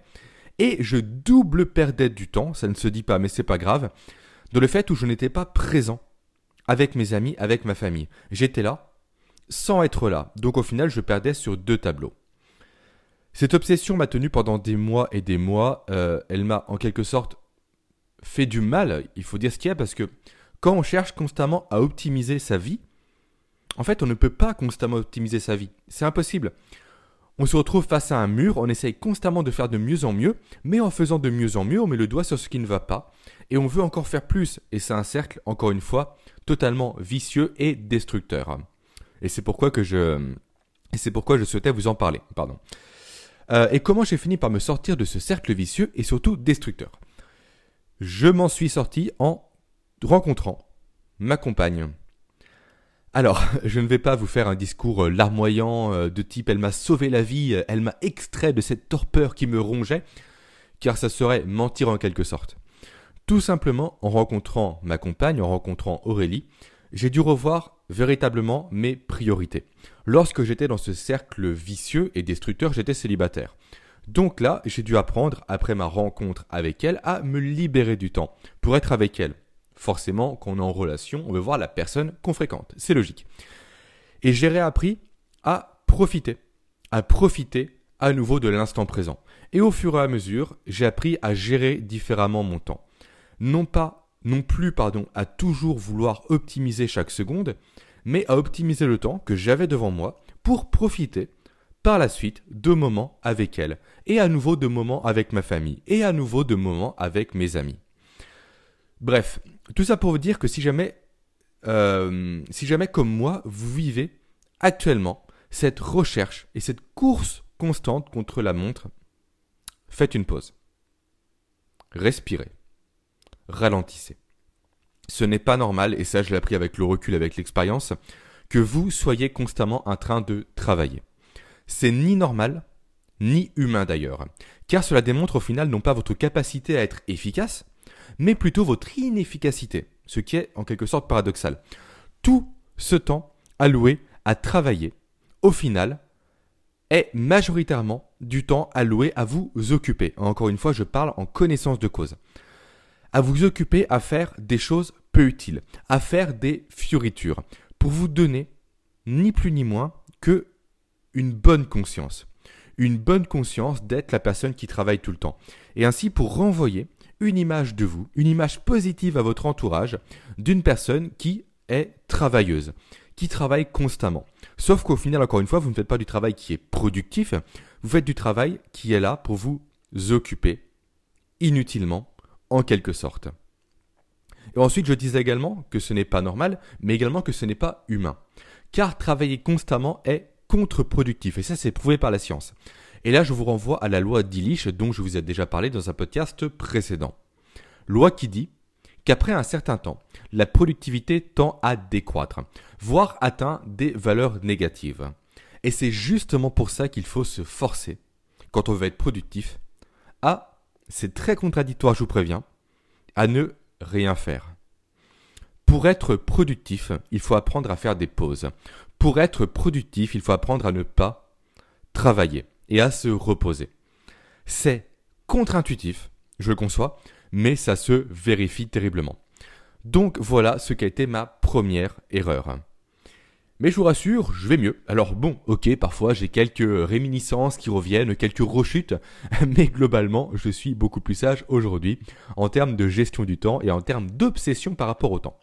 et 0.59 0.76
je 0.81 0.97
double 0.97 1.67
perdais 1.67 2.09
du 2.09 2.29
temps, 2.29 2.55
ça 2.55 2.69
ne 2.69 2.75
se 2.75 2.88
dit 2.88 3.03
pas, 3.03 3.19
mais 3.19 3.29
c'est 3.29 3.43
pas 3.43 3.59
grave, 3.59 3.91
de 4.53 4.61
le 4.61 4.67
fait 4.67 4.91
où 4.91 4.94
je 4.94 5.06
n'étais 5.06 5.29
pas 5.29 5.44
présent 5.44 6.00
avec 6.66 6.94
mes 6.94 7.14
amis, 7.14 7.34
avec 7.38 7.64
ma 7.64 7.75
famille. 7.75 8.08
J'étais 8.31 8.62
là, 8.62 8.93
sans 9.49 9.82
être 9.82 10.08
là, 10.08 10.32
donc 10.37 10.56
au 10.56 10.62
final, 10.62 10.88
je 10.88 11.00
perdais 11.00 11.34
sur 11.34 11.56
deux 11.56 11.78
tableaux. 11.78 12.14
Cette 13.32 13.55
obsession 13.55 13.96
m'a 13.96 14.06
tenu 14.06 14.31
pendant 14.31 14.58
des 14.58 14.76
mois 14.76 15.08
et 15.11 15.20
des 15.20 15.38
mois, 15.38 15.84
euh, 15.90 16.20
elle 16.28 16.44
m'a 16.44 16.64
en 16.69 16.76
quelque 16.76 17.02
sorte 17.02 17.37
fait 18.22 18.46
du 18.46 18.61
mal, 18.61 19.06
il 19.16 19.25
faut 19.25 19.38
dire 19.38 19.52
ce 19.52 19.58
qu'il 19.58 19.69
y 19.69 19.72
a, 19.72 19.75
parce 19.75 19.94
que 19.94 20.08
quand 20.61 20.72
on 20.72 20.82
cherche 20.82 21.12
constamment 21.12 21.66
à 21.70 21.81
optimiser 21.81 22.38
sa 22.38 22.56
vie, 22.56 22.81
en 23.76 23.84
fait, 23.84 24.02
on 24.02 24.06
ne 24.06 24.14
peut 24.14 24.31
pas 24.31 24.55
constamment 24.55 24.96
optimiser 24.96 25.40
sa 25.40 25.56
vie. 25.56 25.70
C'est 25.88 26.05
impossible. 26.05 26.52
On 27.38 27.46
se 27.46 27.56
retrouve 27.56 27.84
face 27.84 28.12
à 28.12 28.19
un 28.19 28.28
mur, 28.28 28.58
on 28.58 28.69
essaye 28.69 28.94
constamment 28.94 29.42
de 29.42 29.50
faire 29.50 29.69
de 29.69 29.76
mieux 29.76 30.04
en 30.04 30.12
mieux, 30.12 30.36
mais 30.62 30.78
en 30.78 30.90
faisant 30.90 31.19
de 31.19 31.31
mieux 31.31 31.56
en 31.56 31.64
mieux, 31.64 31.81
on 31.81 31.88
met 31.88 31.96
le 31.96 32.06
doigt 32.06 32.22
sur 32.22 32.38
ce 32.38 32.48
qui 32.48 32.60
ne 32.60 32.66
va 32.66 32.78
pas, 32.78 33.12
et 33.50 33.56
on 33.56 33.66
veut 33.66 33.82
encore 33.82 34.06
faire 34.06 34.26
plus, 34.26 34.60
et 34.70 34.78
c'est 34.78 34.94
un 34.94 35.02
cercle, 35.02 35.40
encore 35.44 35.72
une 35.72 35.81
fois, 35.81 36.16
totalement 36.46 36.94
vicieux 37.00 37.52
et 37.56 37.75
destructeur. 37.75 38.58
Et 39.20 39.28
c'est 39.28 39.42
pourquoi 39.42 39.72
que 39.72 39.82
je, 39.82 40.32
et 40.92 40.96
c'est 40.96 41.10
pourquoi 41.10 41.36
je 41.36 41.44
souhaitais 41.44 41.72
vous 41.72 41.88
en 41.88 41.96
parler, 41.96 42.20
pardon. 42.36 42.58
Euh, 43.50 43.69
et 43.72 43.80
comment 43.80 44.04
j'ai 44.04 44.16
fini 44.16 44.37
par 44.37 44.50
me 44.50 44.60
sortir 44.60 44.96
de 44.96 45.04
ce 45.04 45.19
cercle 45.19 45.52
vicieux 45.54 45.90
et 45.96 46.04
surtout 46.04 46.37
destructeur? 46.37 46.92
Je 48.00 48.28
m'en 48.28 48.48
suis 48.48 48.69
sorti 48.69 49.10
en 49.19 49.42
rencontrant 50.02 50.66
ma 51.19 51.37
compagne. 51.37 51.90
Alors, 53.16 53.44
je 53.64 53.78
ne 53.78 53.87
vais 53.87 54.00
pas 54.00 54.16
vous 54.16 54.26
faire 54.26 54.49
un 54.49 54.56
discours 54.56 55.05
euh, 55.05 55.08
larmoyant 55.08 55.93
euh, 55.93 56.11
de 56.11 56.22
type 56.22 56.49
elle 56.49 56.58
m'a 56.58 56.72
sauvé 56.72 57.08
la 57.08 57.22
vie, 57.22 57.55
euh, 57.55 57.62
elle 57.69 57.81
m'a 57.81 57.94
extrait 58.02 58.52
de 58.52 58.61
cette 58.61 58.88
torpeur 58.88 59.37
qui 59.37 59.46
me 59.46 59.61
rongeait, 59.61 60.02
car 60.81 60.99
ça 60.99 61.08
serait 61.08 61.44
mentir 61.44 61.88
en 61.88 61.96
quelque 61.96 62.25
sorte. 62.25 62.56
Tout 63.26 63.40
simplement, 63.40 63.99
en 64.02 64.11
rencontrant 64.11 64.81
ma 64.82 64.99
compagne, 64.99 65.40
en 65.40 65.49
rencontrant 65.49 66.02
Aurélie, 66.05 66.46
j'ai 66.93 67.08
dû 67.08 67.20
revoir 67.20 67.76
véritablement 67.88 68.69
mes 68.72 68.96
priorités. 68.96 69.64
Lorsque 70.06 70.43
j'étais 70.43 70.69
dans 70.69 70.76
ce 70.76 70.93
cercle 70.93 71.50
vicieux 71.50 72.11
et 72.16 72.22
destructeur, 72.22 72.72
j'étais 72.72 72.94
célibataire. 72.94 73.56
Donc 74.08 74.40
là, 74.40 74.61
j'ai 74.66 74.82
dû 74.82 74.96
apprendre, 74.96 75.44
après 75.49 75.75
ma 75.75 75.87
rencontre 75.87 76.44
avec 76.50 76.82
elle, 76.84 77.00
à 77.05 77.22
me 77.22 77.38
libérer 77.38 77.96
du 77.96 78.11
temps 78.11 78.34
pour 78.61 78.76
être 78.76 78.93
avec 78.93 79.19
elle 79.20 79.34
forcément, 79.84 80.34
quand 80.34 80.52
on 80.52 80.56
est 80.56 80.60
en 80.60 80.72
relation, 80.72 81.25
on 81.28 81.32
veut 81.32 81.40
voir 81.40 81.58
la 81.58 81.69
personne 81.69 82.14
qu'on 82.22 82.32
fréquente. 82.32 82.72
C'est 82.78 82.94
logique. 82.94 83.26
Et 84.22 84.32
j'ai 84.32 84.48
réappris 84.48 84.98
à 85.42 85.82
profiter, 85.86 86.38
à 86.90 87.02
profiter 87.02 87.78
à 88.00 88.14
nouveau 88.14 88.40
de 88.40 88.48
l'instant 88.48 88.86
présent. 88.86 89.20
Et 89.52 89.60
au 89.60 89.70
fur 89.70 89.96
et 89.96 90.00
à 90.00 90.08
mesure, 90.08 90.56
j'ai 90.66 90.86
appris 90.86 91.19
à 91.20 91.34
gérer 91.34 91.76
différemment 91.76 92.42
mon 92.42 92.58
temps. 92.58 92.86
Non 93.40 93.66
pas, 93.66 94.08
non 94.25 94.40
plus, 94.40 94.72
pardon, 94.72 95.06
à 95.14 95.26
toujours 95.26 95.78
vouloir 95.78 96.22
optimiser 96.30 96.88
chaque 96.88 97.10
seconde, 97.10 97.54
mais 98.06 98.25
à 98.28 98.38
optimiser 98.38 98.87
le 98.87 98.96
temps 98.96 99.19
que 99.19 99.37
j'avais 99.37 99.66
devant 99.66 99.90
moi 99.90 100.25
pour 100.42 100.70
profiter 100.70 101.28
par 101.82 101.98
la 101.98 102.08
suite 102.08 102.42
de 102.50 102.72
moments 102.72 103.19
avec 103.22 103.58
elle, 103.58 103.76
et 104.06 104.19
à 104.19 104.28
nouveau 104.28 104.56
de 104.56 104.66
moments 104.66 105.04
avec 105.04 105.34
ma 105.34 105.42
famille, 105.42 105.82
et 105.87 106.02
à 106.02 106.12
nouveau 106.12 106.42
de 106.42 106.54
moments 106.54 106.94
avec 106.96 107.34
mes 107.34 107.56
amis. 107.56 107.83
Bref, 109.04 109.40
tout 109.76 109.84
ça 109.84 109.98
pour 109.98 110.12
vous 110.12 110.18
dire 110.18 110.38
que 110.38 110.48
si 110.48 110.62
jamais, 110.62 110.98
euh, 111.66 112.42
si 112.48 112.66
jamais 112.66 112.88
comme 112.88 113.10
moi, 113.10 113.42
vous 113.44 113.70
vivez 113.70 114.18
actuellement 114.60 115.26
cette 115.50 115.78
recherche 115.78 116.48
et 116.54 116.60
cette 116.60 116.80
course 116.94 117.44
constante 117.58 118.08
contre 118.08 118.40
la 118.40 118.54
montre, 118.54 118.88
faites 119.90 120.14
une 120.14 120.24
pause. 120.24 120.54
Respirez. 121.92 122.50
Ralentissez. 123.46 124.16
Ce 125.10 125.24
n'est 125.24 125.38
pas 125.38 125.58
normal, 125.58 125.92
et 126.00 126.04
ça 126.04 126.22
je 126.22 126.30
l'ai 126.30 126.38
appris 126.38 126.54
avec 126.54 126.78
le 126.78 126.86
recul, 126.86 127.14
avec 127.14 127.36
l'expérience, 127.36 127.92
que 128.48 128.58
vous 128.58 128.90
soyez 128.90 129.28
constamment 129.28 129.86
en 129.86 129.96
train 129.96 130.22
de 130.22 130.46
travailler. 130.54 131.02
C'est 131.66 131.92
ni 131.92 132.16
normal, 132.16 132.64
ni 133.20 133.52
humain 133.56 133.84
d'ailleurs, 133.84 134.26
car 134.66 134.82
cela 134.82 135.02
démontre 135.02 135.36
au 135.36 135.40
final 135.40 135.68
non 135.68 135.82
pas 135.82 135.92
votre 135.92 136.14
capacité 136.14 136.78
à 136.78 136.82
être 136.82 137.02
efficace, 137.06 137.66
mais 138.18 138.34
plutôt 138.34 138.64
votre 138.64 138.98
inefficacité, 138.98 139.88
ce 140.06 140.20
qui 140.20 140.36
est 140.36 140.50
en 140.54 140.64
quelque 140.64 140.86
sorte 140.86 141.08
paradoxal. 141.08 141.60
Tout 142.22 142.52
ce 142.76 142.96
temps 142.96 143.32
alloué 143.58 144.00
à 144.24 144.34
travailler, 144.34 144.92
au 145.42 145.50
final, 145.50 146.00
est 146.90 147.10
majoritairement 147.14 148.10
du 148.20 148.44
temps 148.44 148.70
alloué 148.74 149.12
à 149.16 149.24
vous 149.24 149.52
occuper. 149.70 150.14
Encore 150.16 150.48
une 150.48 150.58
fois, 150.58 150.72
je 150.72 150.84
parle 150.84 151.12
en 151.16 151.26
connaissance 151.26 151.78
de 151.78 151.88
cause. 151.88 152.16
À 153.12 153.20
vous 153.20 153.44
occuper 153.44 153.86
à 153.90 154.00
faire 154.00 154.32
des 154.38 154.58
choses 154.58 154.92
peu 155.12 155.26
utiles, 155.26 155.62
à 155.88 156.00
faire 156.00 156.34
des 156.34 156.66
fioritures, 156.70 157.42
pour 157.78 157.90
vous 157.90 158.08
donner 158.08 158.48
ni 159.06 159.32
plus 159.32 159.52
ni 159.52 159.64
moins 159.64 159.92
que 160.20 160.46
une 161.12 161.32
bonne 161.32 161.66
conscience. 161.66 162.26
Une 162.76 162.98
bonne 162.98 163.26
conscience 163.26 163.84
d'être 163.84 164.10
la 164.10 164.18
personne 164.18 164.54
qui 164.54 164.66
travaille 164.66 164.98
tout 164.98 165.12
le 165.12 165.16
temps. 165.16 165.38
Et 165.76 165.84
ainsi 165.84 166.10
pour 166.10 166.34
renvoyer 166.34 166.88
une 167.25 167.38
image 167.38 167.75
de 167.75 167.85
vous, 167.85 168.09
une 168.15 168.26
image 168.26 168.61
positive 168.61 169.17
à 169.17 169.23
votre 169.23 169.47
entourage 169.47 169.99
d'une 170.38 170.62
personne 170.62 171.11
qui 171.19 171.44
est 171.69 171.94
travailleuse, 172.06 172.73
qui 173.17 173.29
travaille 173.29 173.71
constamment. 173.71 174.26
Sauf 174.59 174.83
qu'au 174.83 174.97
final, 174.97 175.23
encore 175.23 175.40
une 175.40 175.47
fois, 175.47 175.59
vous 175.59 175.71
ne 175.71 175.75
faites 175.75 175.88
pas 175.88 175.99
du 175.99 176.07
travail 176.07 176.35
qui 176.35 176.52
est 176.52 176.59
productif, 176.59 177.35
vous 177.83 177.88
faites 177.88 178.04
du 178.04 178.14
travail 178.14 178.61
qui 178.73 178.93
est 178.93 179.00
là 179.00 179.16
pour 179.16 179.37
vous 179.37 179.62
occuper 180.11 180.62
inutilement, 181.40 182.14
en 182.50 182.62
quelque 182.62 182.93
sorte. 182.93 183.28
Et 184.54 184.59
ensuite, 184.59 184.87
je 184.87 184.95
disais 184.95 185.21
également 185.21 185.66
que 185.71 185.78
ce 185.78 185.95
n'est 185.95 186.04
pas 186.04 186.23
normal, 186.23 186.61
mais 186.81 186.95
également 186.95 187.23
que 187.23 187.33
ce 187.33 187.47
n'est 187.47 187.54
pas 187.54 187.85
humain. 187.88 188.16
Car 188.71 188.99
travailler 188.99 189.38
constamment 189.38 190.00
est 190.04 190.31
contre-productif, 190.49 191.38
et 191.38 191.43
ça 191.43 191.57
c'est 191.57 191.73
prouvé 191.73 191.99
par 191.99 192.11
la 192.11 192.19
science. 192.19 192.54
Et 193.04 193.11
là, 193.11 193.23
je 193.23 193.34
vous 193.34 193.44
renvoie 193.44 193.82
à 193.84 193.88
la 193.88 194.00
loi 194.00 194.23
d'Illich 194.23 194.66
dont 194.68 194.90
je 194.90 195.02
vous 195.02 195.18
ai 195.18 195.23
déjà 195.23 195.44
parlé 195.44 195.68
dans 195.68 195.90
un 195.90 195.92
podcast 195.92 196.49
précédent. 196.49 197.14
Loi 197.87 198.11
qui 198.11 198.28
dit 198.28 198.49
qu'après 199.04 199.32
un 199.32 199.42
certain 199.42 199.76
temps, 199.76 200.00
la 200.32 200.46
productivité 200.46 201.20
tend 201.20 201.58
à 201.62 201.76
décroître, 201.76 202.40
voire 202.80 203.18
atteint 203.20 203.61
des 203.66 203.92
valeurs 203.92 204.42
négatives. 204.42 205.12
Et 205.62 205.70
c'est 205.70 205.90
justement 205.90 206.50
pour 206.50 206.70
ça 206.70 206.88
qu'il 206.88 207.04
faut 207.04 207.25
se 207.25 207.42
forcer, 207.42 207.99
quand 208.50 208.70
on 208.70 208.75
veut 208.75 208.87
être 208.87 208.96
productif, 208.96 209.58
à, 210.23 210.58
c'est 210.88 211.12
très 211.12 211.37
contradictoire, 211.37 211.92
je 211.92 212.00
vous 212.00 212.06
préviens, 212.06 212.42
à 213.16 213.26
ne 213.26 213.52
rien 213.82 214.14
faire. 214.14 214.54
Pour 215.66 215.87
être 215.87 216.16
productif, 216.16 216.90
il 217.11 217.20
faut 217.20 217.34
apprendre 217.34 217.70
à 217.70 217.76
faire 217.76 217.96
des 217.96 218.06
pauses. 218.06 218.49
Pour 218.99 219.20
être 219.20 219.44
productif, 219.44 220.14
il 220.14 220.23
faut 220.23 220.32
apprendre 220.32 220.64
à 220.64 220.73
ne 220.73 220.82
pas 220.82 221.34
travailler 221.92 222.46
et 222.68 222.80
à 222.80 222.90
se 222.90 223.09
reposer. 223.09 223.71
C'est 224.47 224.88
contre-intuitif, 225.26 226.11
je 226.38 226.50
le 226.50 226.56
conçois, 226.56 226.99
mais 227.33 227.56
ça 227.56 227.76
se 227.76 228.06
vérifie 228.11 228.68
terriblement. 228.68 229.18
Donc 229.85 230.18
voilà 230.18 230.59
ce 230.59 230.73
qu'a 230.73 230.87
été 230.87 231.06
ma 231.06 231.26
première 231.26 232.00
erreur. 232.11 232.59
Mais 233.61 233.71
je 233.71 233.76
vous 233.76 233.85
rassure, 233.85 234.33
je 234.33 234.49
vais 234.49 234.56
mieux. 234.56 234.83
Alors 234.88 235.14
bon, 235.14 235.38
ok, 235.47 235.76
parfois 235.76 236.12
j'ai 236.12 236.28
quelques 236.28 236.88
réminiscences 236.88 237.56
qui 237.56 237.71
reviennent, 237.71 238.16
quelques 238.16 238.38
rechutes, 238.40 238.94
mais 239.47 239.66
globalement, 239.66 240.30
je 240.35 240.49
suis 240.49 240.75
beaucoup 240.75 241.00
plus 241.00 241.14
sage 241.14 241.44
aujourd'hui 241.49 241.99
en 242.37 242.49
termes 242.49 242.76
de 242.76 242.88
gestion 242.88 243.25
du 243.25 243.38
temps 243.38 243.61
et 243.62 243.71
en 243.71 243.80
termes 243.80 244.11
d'obsession 244.11 244.75
par 244.75 244.88
rapport 244.88 245.12
au 245.12 245.21
temps. 245.21 245.38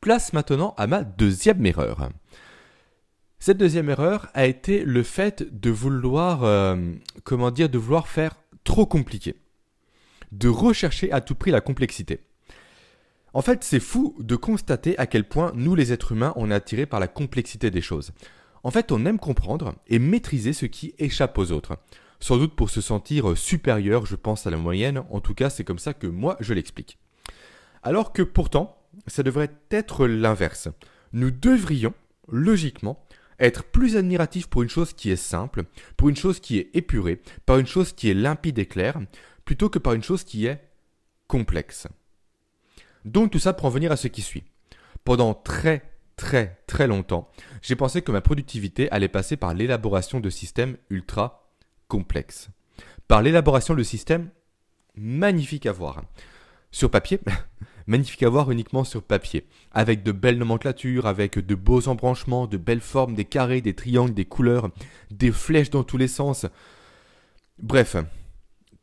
Place 0.00 0.32
maintenant 0.32 0.74
à 0.76 0.86
ma 0.86 1.02
deuxième 1.02 1.66
erreur. 1.66 2.10
Cette 3.40 3.58
deuxième 3.58 3.88
erreur 3.88 4.28
a 4.34 4.46
été 4.46 4.84
le 4.84 5.02
fait 5.02 5.46
de 5.60 5.70
vouloir, 5.70 6.42
euh, 6.42 6.76
comment 7.22 7.50
dire, 7.50 7.68
de 7.68 7.78
vouloir 7.78 8.08
faire 8.08 8.36
trop 8.64 8.84
compliqué. 8.84 9.36
De 10.32 10.48
rechercher 10.48 11.12
à 11.12 11.20
tout 11.20 11.36
prix 11.36 11.52
la 11.52 11.60
complexité. 11.60 12.20
En 13.32 13.42
fait, 13.42 13.62
c'est 13.62 13.80
fou 13.80 14.16
de 14.18 14.34
constater 14.34 14.98
à 14.98 15.06
quel 15.06 15.24
point 15.24 15.52
nous 15.54 15.74
les 15.74 15.92
êtres 15.92 16.12
humains 16.12 16.32
on 16.36 16.50
est 16.50 16.54
attirés 16.54 16.86
par 16.86 16.98
la 16.98 17.06
complexité 17.06 17.70
des 17.70 17.80
choses. 17.80 18.12
En 18.64 18.72
fait, 18.72 18.90
on 18.90 19.06
aime 19.06 19.18
comprendre 19.20 19.74
et 19.86 20.00
maîtriser 20.00 20.52
ce 20.52 20.66
qui 20.66 20.94
échappe 20.98 21.38
aux 21.38 21.52
autres. 21.52 21.78
Sans 22.20 22.36
doute 22.36 22.56
pour 22.56 22.70
se 22.70 22.80
sentir 22.80 23.38
supérieur, 23.38 24.04
je 24.04 24.16
pense 24.16 24.46
à 24.46 24.50
la 24.50 24.56
moyenne, 24.56 25.04
en 25.10 25.20
tout 25.20 25.34
cas 25.34 25.50
c'est 25.50 25.62
comme 25.62 25.78
ça 25.78 25.94
que 25.94 26.08
moi 26.08 26.36
je 26.40 26.52
l'explique. 26.52 26.98
Alors 27.84 28.12
que 28.12 28.22
pourtant, 28.22 28.76
ça 29.06 29.22
devrait 29.22 29.54
être 29.70 30.08
l'inverse. 30.08 30.68
Nous 31.12 31.30
devrions, 31.30 31.94
logiquement, 32.26 33.06
être 33.38 33.64
plus 33.64 33.96
admiratifs 33.96 34.48
pour 34.48 34.62
une 34.62 34.68
chose 34.68 34.92
qui 34.92 35.10
est 35.10 35.16
simple, 35.16 35.64
pour 35.96 36.08
une 36.08 36.16
chose 36.16 36.40
qui 36.40 36.58
est 36.58 36.70
épurée, 36.74 37.20
par 37.46 37.58
une 37.58 37.66
chose 37.66 37.92
qui 37.92 38.10
est 38.10 38.14
limpide 38.14 38.58
et 38.58 38.66
claire, 38.66 38.98
plutôt 39.44 39.68
que 39.68 39.78
par 39.78 39.94
une 39.94 40.02
chose 40.02 40.24
qui 40.24 40.46
est 40.46 40.60
complexe. 41.26 41.86
Donc 43.04 43.30
tout 43.30 43.38
ça 43.38 43.52
pour 43.52 43.66
en 43.66 43.70
venir 43.70 43.92
à 43.92 43.96
ce 43.96 44.08
qui 44.08 44.22
suit. 44.22 44.44
Pendant 45.04 45.34
très 45.34 45.82
très 46.16 46.60
très 46.66 46.86
longtemps, 46.86 47.30
j'ai 47.62 47.76
pensé 47.76 48.02
que 48.02 48.12
ma 48.12 48.20
productivité 48.20 48.90
allait 48.90 49.08
passer 49.08 49.36
par 49.36 49.54
l'élaboration 49.54 50.20
de 50.20 50.30
systèmes 50.30 50.76
ultra 50.90 51.48
complexes. 51.86 52.48
Par 53.06 53.22
l'élaboration 53.22 53.74
de 53.74 53.82
systèmes 53.82 54.30
magnifiques 54.96 55.66
à 55.66 55.72
voir. 55.72 56.02
Sur 56.70 56.90
papier, 56.90 57.20
magnifique 57.88 58.22
à 58.22 58.28
voir 58.28 58.50
uniquement 58.50 58.84
sur 58.84 59.02
papier, 59.02 59.46
avec 59.72 60.04
de 60.04 60.12
belles 60.12 60.38
nomenclatures, 60.38 61.06
avec 61.06 61.38
de 61.38 61.54
beaux 61.54 61.88
embranchements, 61.88 62.46
de 62.46 62.58
belles 62.58 62.82
formes, 62.82 63.14
des 63.14 63.24
carrés, 63.24 63.62
des 63.62 63.74
triangles, 63.74 64.14
des 64.14 64.26
couleurs, 64.26 64.70
des 65.10 65.32
flèches 65.32 65.70
dans 65.70 65.82
tous 65.82 65.96
les 65.96 66.06
sens. 66.06 66.46
Bref, 67.58 67.96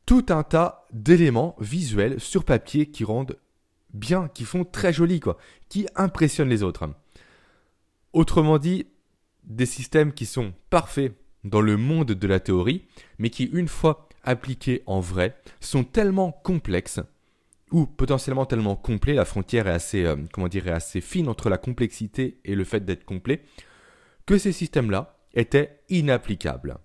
tout 0.06 0.26
un 0.30 0.44
tas 0.44 0.86
d'éléments 0.92 1.56
visuels 1.60 2.20
sur 2.20 2.44
papier 2.44 2.88
qui 2.88 3.04
rendent 3.04 3.38
bien, 3.94 4.28
qui 4.28 4.44
font 4.44 4.66
très 4.66 4.92
joli, 4.92 5.20
quoi, 5.20 5.38
qui 5.70 5.88
impressionnent 5.96 6.50
les 6.50 6.64
autres. 6.64 6.90
Autrement 8.12 8.58
dit, 8.58 8.88
des 9.44 9.68
systèmes 9.68 10.14
qui 10.14 10.26
sont 10.26 10.54
parfaits 10.72 11.14
dans 11.44 11.62
le 11.62 11.78
monde 11.78 12.12
de 12.12 12.28
la 12.28 12.40
théorie, 12.40 12.86
mais 13.20 13.30
qui, 13.30 13.44
une 13.44 13.68
fois 13.68 14.10
appliqués 14.24 14.82
en 14.88 15.00
vrai, 15.00 15.38
sont 15.60 15.84
tellement 15.84 16.32
complexes 16.32 17.00
ou 17.72 17.86
potentiellement 17.86 18.46
tellement 18.46 18.76
complet, 18.76 19.14
la 19.14 19.26
frontière 19.26 19.68
est 19.68 19.72
assez, 19.72 20.06
euh, 20.06 20.16
comment 20.32 20.48
assez 20.48 21.02
fine 21.02 21.28
entre 21.28 21.50
la 21.50 21.58
complexité 21.58 22.40
et 22.46 22.56
le 22.56 22.64
fait 22.64 22.86
d'être 22.86 23.06
complet, 23.06 23.42
que 24.26 24.38
ces 24.38 24.52
systèmes-là 24.52 25.18
étaient 25.34 25.80
inapplicables. 25.90 26.78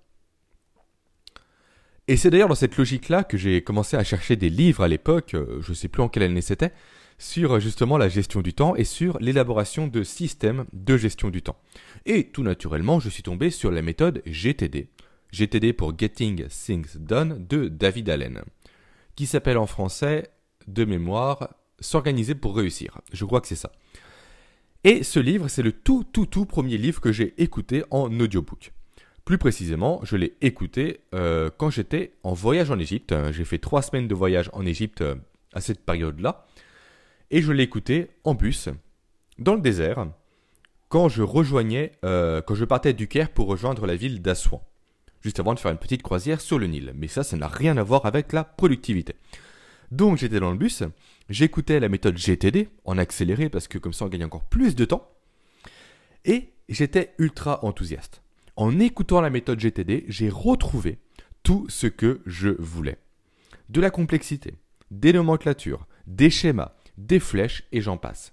Et 2.08 2.16
c'est 2.16 2.30
d'ailleurs 2.30 2.48
dans 2.48 2.54
cette 2.54 2.76
logique-là 2.76 3.22
que 3.22 3.36
j'ai 3.36 3.62
commencé 3.62 3.96
à 3.96 4.02
chercher 4.02 4.34
des 4.34 4.50
livres 4.50 4.82
à 4.82 4.88
l'époque, 4.88 5.34
euh, 5.34 5.60
je 5.60 5.70
ne 5.70 5.74
sais 5.74 5.88
plus 5.88 6.02
en 6.02 6.08
quelle 6.08 6.24
année 6.24 6.40
c'était, 6.40 6.72
sur 7.18 7.52
euh, 7.52 7.60
justement 7.60 7.98
la 7.98 8.08
gestion 8.08 8.40
du 8.40 8.52
temps 8.54 8.74
et 8.74 8.84
sur 8.84 9.18
l'élaboration 9.20 9.86
de 9.86 10.02
systèmes 10.02 10.64
de 10.72 10.96
gestion 10.96 11.28
du 11.28 11.42
temps. 11.42 11.56
Et 12.06 12.30
tout 12.30 12.42
naturellement, 12.42 12.98
je 12.98 13.10
suis 13.10 13.22
tombé 13.22 13.50
sur 13.50 13.70
la 13.70 13.82
méthode 13.82 14.22
GTD, 14.26 14.88
GTD 15.30 15.72
pour 15.72 15.96
Getting 15.96 16.46
Things 16.48 16.96
Done 16.96 17.46
de 17.48 17.68
David 17.68 18.10
Allen, 18.10 18.42
qui 19.14 19.26
s'appelle 19.26 19.58
en 19.58 19.66
français 19.66 20.30
de 20.72 20.84
mémoire, 20.84 21.54
S'organiser 21.82 22.34
pour 22.34 22.54
réussir. 22.54 23.00
Je 23.10 23.24
crois 23.24 23.40
que 23.40 23.46
c'est 23.46 23.54
ça. 23.54 23.72
Et 24.84 25.02
ce 25.02 25.18
livre, 25.18 25.48
c'est 25.48 25.62
le 25.62 25.72
tout, 25.72 26.04
tout, 26.04 26.26
tout 26.26 26.44
premier 26.44 26.76
livre 26.76 27.00
que 27.00 27.10
j'ai 27.10 27.32
écouté 27.42 27.84
en 27.90 28.20
audiobook. 28.20 28.72
Plus 29.24 29.38
précisément, 29.38 30.00
je 30.02 30.16
l'ai 30.16 30.36
écouté 30.42 31.00
euh, 31.14 31.48
quand 31.56 31.70
j'étais 31.70 32.12
en 32.22 32.34
voyage 32.34 32.70
en 32.70 32.78
Égypte. 32.78 33.14
J'ai 33.32 33.44
fait 33.44 33.58
trois 33.58 33.80
semaines 33.80 34.08
de 34.08 34.14
voyage 34.14 34.50
en 34.52 34.66
Égypte 34.66 35.00
euh, 35.00 35.14
à 35.54 35.62
cette 35.62 35.80
période-là. 35.80 36.46
Et 37.30 37.40
je 37.40 37.52
l'ai 37.52 37.62
écouté 37.62 38.08
en 38.24 38.34
bus, 38.34 38.68
dans 39.38 39.54
le 39.54 39.60
désert, 39.60 40.06
quand 40.88 41.08
je 41.08 41.22
rejoignais, 41.22 41.92
euh, 42.04 42.42
quand 42.42 42.54
je 42.54 42.64
partais 42.64 42.92
du 42.92 43.08
Caire 43.08 43.30
pour 43.30 43.46
rejoindre 43.46 43.86
la 43.86 43.96
ville 43.96 44.20
d'Assouan. 44.20 44.62
Juste 45.22 45.38
avant 45.38 45.54
de 45.54 45.60
faire 45.60 45.70
une 45.70 45.78
petite 45.78 46.02
croisière 46.02 46.40
sur 46.40 46.58
le 46.58 46.66
Nil. 46.66 46.92
Mais 46.96 47.08
ça, 47.08 47.22
ça 47.22 47.36
n'a 47.36 47.48
rien 47.48 47.76
à 47.76 47.82
voir 47.82 48.06
avec 48.06 48.32
la 48.32 48.42
productivité. 48.42 49.14
Donc 49.90 50.18
j'étais 50.18 50.40
dans 50.40 50.52
le 50.52 50.56
bus, 50.56 50.84
j'écoutais 51.28 51.80
la 51.80 51.88
méthode 51.88 52.16
GTD 52.16 52.68
en 52.84 52.98
accéléré 52.98 53.48
parce 53.48 53.66
que 53.68 53.78
comme 53.78 53.92
ça 53.92 54.04
on 54.04 54.08
gagne 54.08 54.24
encore 54.24 54.44
plus 54.44 54.74
de 54.76 54.84
temps. 54.84 55.10
Et 56.24 56.50
j'étais 56.68 57.14
ultra 57.18 57.64
enthousiaste. 57.64 58.22
En 58.56 58.78
écoutant 58.78 59.20
la 59.20 59.30
méthode 59.30 59.58
GTD, 59.58 60.04
j'ai 60.08 60.28
retrouvé 60.28 60.98
tout 61.42 61.66
ce 61.68 61.86
que 61.86 62.20
je 62.26 62.50
voulais. 62.58 62.98
De 63.68 63.80
la 63.80 63.90
complexité, 63.90 64.54
des 64.90 65.12
nomenclatures, 65.12 65.86
des 66.06 66.30
schémas, 66.30 66.74
des 66.98 67.20
flèches 67.20 67.64
et 67.72 67.80
j'en 67.80 67.96
passe. 67.96 68.32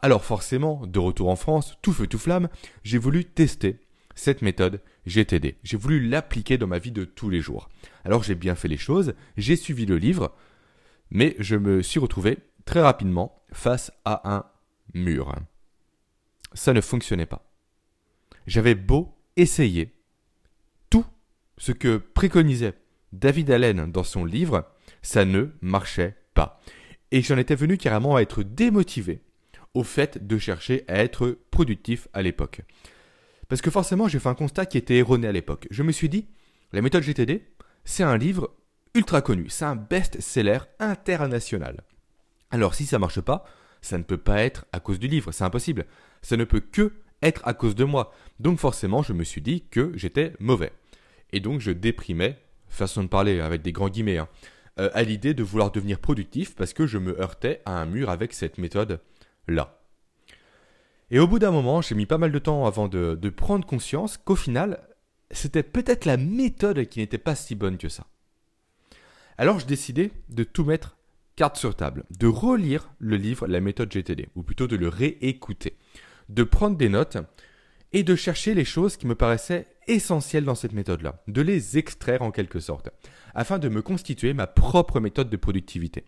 Alors 0.00 0.24
forcément, 0.24 0.86
de 0.86 0.98
retour 0.98 1.30
en 1.30 1.36
France, 1.36 1.78
tout 1.80 1.92
feu 1.92 2.06
tout 2.06 2.18
flamme, 2.18 2.48
j'ai 2.82 2.98
voulu 2.98 3.24
tester 3.24 3.78
cette 4.14 4.42
méthode 4.42 4.80
GTD. 5.06 5.56
J'ai 5.62 5.76
voulu 5.76 6.06
l'appliquer 6.06 6.58
dans 6.58 6.66
ma 6.66 6.78
vie 6.78 6.92
de 6.92 7.04
tous 7.04 7.30
les 7.30 7.40
jours. 7.40 7.68
Alors 8.04 8.22
j'ai 8.22 8.34
bien 8.34 8.54
fait 8.54 8.68
les 8.68 8.76
choses, 8.76 9.14
j'ai 9.36 9.56
suivi 9.56 9.86
le 9.86 9.96
livre, 9.96 10.34
mais 11.14 11.36
je 11.38 11.56
me 11.56 11.80
suis 11.80 12.00
retrouvé 12.00 12.38
très 12.66 12.82
rapidement 12.82 13.42
face 13.52 13.92
à 14.04 14.34
un 14.34 14.44
mur. 14.92 15.32
Ça 16.52 16.72
ne 16.72 16.80
fonctionnait 16.80 17.24
pas. 17.24 17.50
J'avais 18.46 18.74
beau 18.74 19.16
essayer 19.36 19.94
tout 20.90 21.06
ce 21.56 21.72
que 21.72 21.96
préconisait 21.96 22.74
David 23.12 23.50
Allen 23.52 23.90
dans 23.90 24.02
son 24.02 24.24
livre, 24.24 24.68
ça 25.02 25.24
ne 25.24 25.46
marchait 25.62 26.16
pas. 26.34 26.60
Et 27.12 27.22
j'en 27.22 27.38
étais 27.38 27.54
venu 27.54 27.78
carrément 27.78 28.16
à 28.16 28.22
être 28.22 28.42
démotivé 28.42 29.22
au 29.72 29.84
fait 29.84 30.26
de 30.26 30.36
chercher 30.36 30.84
à 30.88 30.96
être 30.96 31.38
productif 31.50 32.08
à 32.12 32.22
l'époque. 32.22 32.62
Parce 33.48 33.62
que 33.62 33.70
forcément, 33.70 34.08
j'ai 34.08 34.18
fait 34.18 34.28
un 34.28 34.34
constat 34.34 34.66
qui 34.66 34.78
était 34.78 34.96
erroné 34.96 35.28
à 35.28 35.32
l'époque. 35.32 35.68
Je 35.70 35.84
me 35.84 35.92
suis 35.92 36.08
dit, 36.08 36.26
la 36.72 36.82
méthode 36.82 37.04
GTD, 37.04 37.44
c'est 37.84 38.02
un 38.02 38.16
livre 38.16 38.50
ultra 38.94 39.20
connu. 39.20 39.48
C'est 39.48 39.64
un 39.64 39.76
best-seller 39.76 40.58
international. 40.78 41.82
Alors 42.50 42.74
si 42.74 42.86
ça 42.86 42.98
marche 42.98 43.20
pas, 43.20 43.44
ça 43.82 43.98
ne 43.98 44.02
peut 44.02 44.18
pas 44.18 44.42
être 44.42 44.64
à 44.72 44.80
cause 44.80 44.98
du 44.98 45.08
livre, 45.08 45.32
c'est 45.32 45.44
impossible. 45.44 45.86
Ça 46.22 46.36
ne 46.36 46.44
peut 46.44 46.60
que 46.60 46.92
être 47.22 47.42
à 47.44 47.54
cause 47.54 47.74
de 47.74 47.84
moi. 47.84 48.12
Donc 48.40 48.58
forcément, 48.58 49.02
je 49.02 49.12
me 49.12 49.24
suis 49.24 49.40
dit 49.40 49.64
que 49.70 49.92
j'étais 49.96 50.32
mauvais. 50.38 50.72
Et 51.32 51.40
donc 51.40 51.60
je 51.60 51.70
déprimais, 51.70 52.38
façon 52.68 53.02
de 53.02 53.08
parler 53.08 53.40
avec 53.40 53.62
des 53.62 53.72
grands 53.72 53.88
guillemets, 53.88 54.18
hein, 54.18 54.28
euh, 54.78 54.90
à 54.94 55.02
l'idée 55.02 55.34
de 55.34 55.42
vouloir 55.42 55.70
devenir 55.70 55.98
productif 55.98 56.54
parce 56.54 56.72
que 56.72 56.86
je 56.86 56.98
me 56.98 57.20
heurtais 57.20 57.62
à 57.64 57.80
un 57.80 57.86
mur 57.86 58.10
avec 58.10 58.32
cette 58.32 58.58
méthode-là. 58.58 59.80
Et 61.10 61.18
au 61.18 61.26
bout 61.26 61.38
d'un 61.38 61.50
moment, 61.50 61.82
j'ai 61.82 61.94
mis 61.94 62.06
pas 62.06 62.18
mal 62.18 62.32
de 62.32 62.38
temps 62.38 62.66
avant 62.66 62.88
de, 62.88 63.14
de 63.14 63.30
prendre 63.30 63.66
conscience 63.66 64.16
qu'au 64.16 64.36
final, 64.36 64.80
c'était 65.30 65.62
peut-être 65.62 66.06
la 66.06 66.16
méthode 66.16 66.86
qui 66.86 67.00
n'était 67.00 67.18
pas 67.18 67.34
si 67.34 67.54
bonne 67.54 67.78
que 67.78 67.88
ça. 67.88 68.06
Alors 69.36 69.58
je 69.58 69.66
décidais 69.66 70.12
de 70.28 70.44
tout 70.44 70.64
mettre 70.64 70.96
carte 71.34 71.56
sur 71.56 71.74
table, 71.74 72.04
de 72.16 72.28
relire 72.28 72.92
le 72.98 73.16
livre 73.16 73.46
La 73.48 73.60
méthode 73.60 73.92
GTD, 73.92 74.28
ou 74.36 74.42
plutôt 74.42 74.68
de 74.68 74.76
le 74.76 74.88
réécouter, 74.88 75.76
de 76.28 76.44
prendre 76.44 76.76
des 76.76 76.88
notes 76.88 77.18
et 77.92 78.04
de 78.04 78.14
chercher 78.14 78.54
les 78.54 78.64
choses 78.64 78.96
qui 78.96 79.06
me 79.06 79.16
paraissaient 79.16 79.66
essentielles 79.88 80.44
dans 80.44 80.54
cette 80.54 80.72
méthode-là, 80.72 81.22
de 81.26 81.42
les 81.42 81.78
extraire 81.78 82.22
en 82.22 82.30
quelque 82.30 82.60
sorte, 82.60 82.90
afin 83.34 83.58
de 83.58 83.68
me 83.68 83.82
constituer 83.82 84.34
ma 84.34 84.46
propre 84.46 85.00
méthode 85.00 85.30
de 85.30 85.36
productivité. 85.36 86.04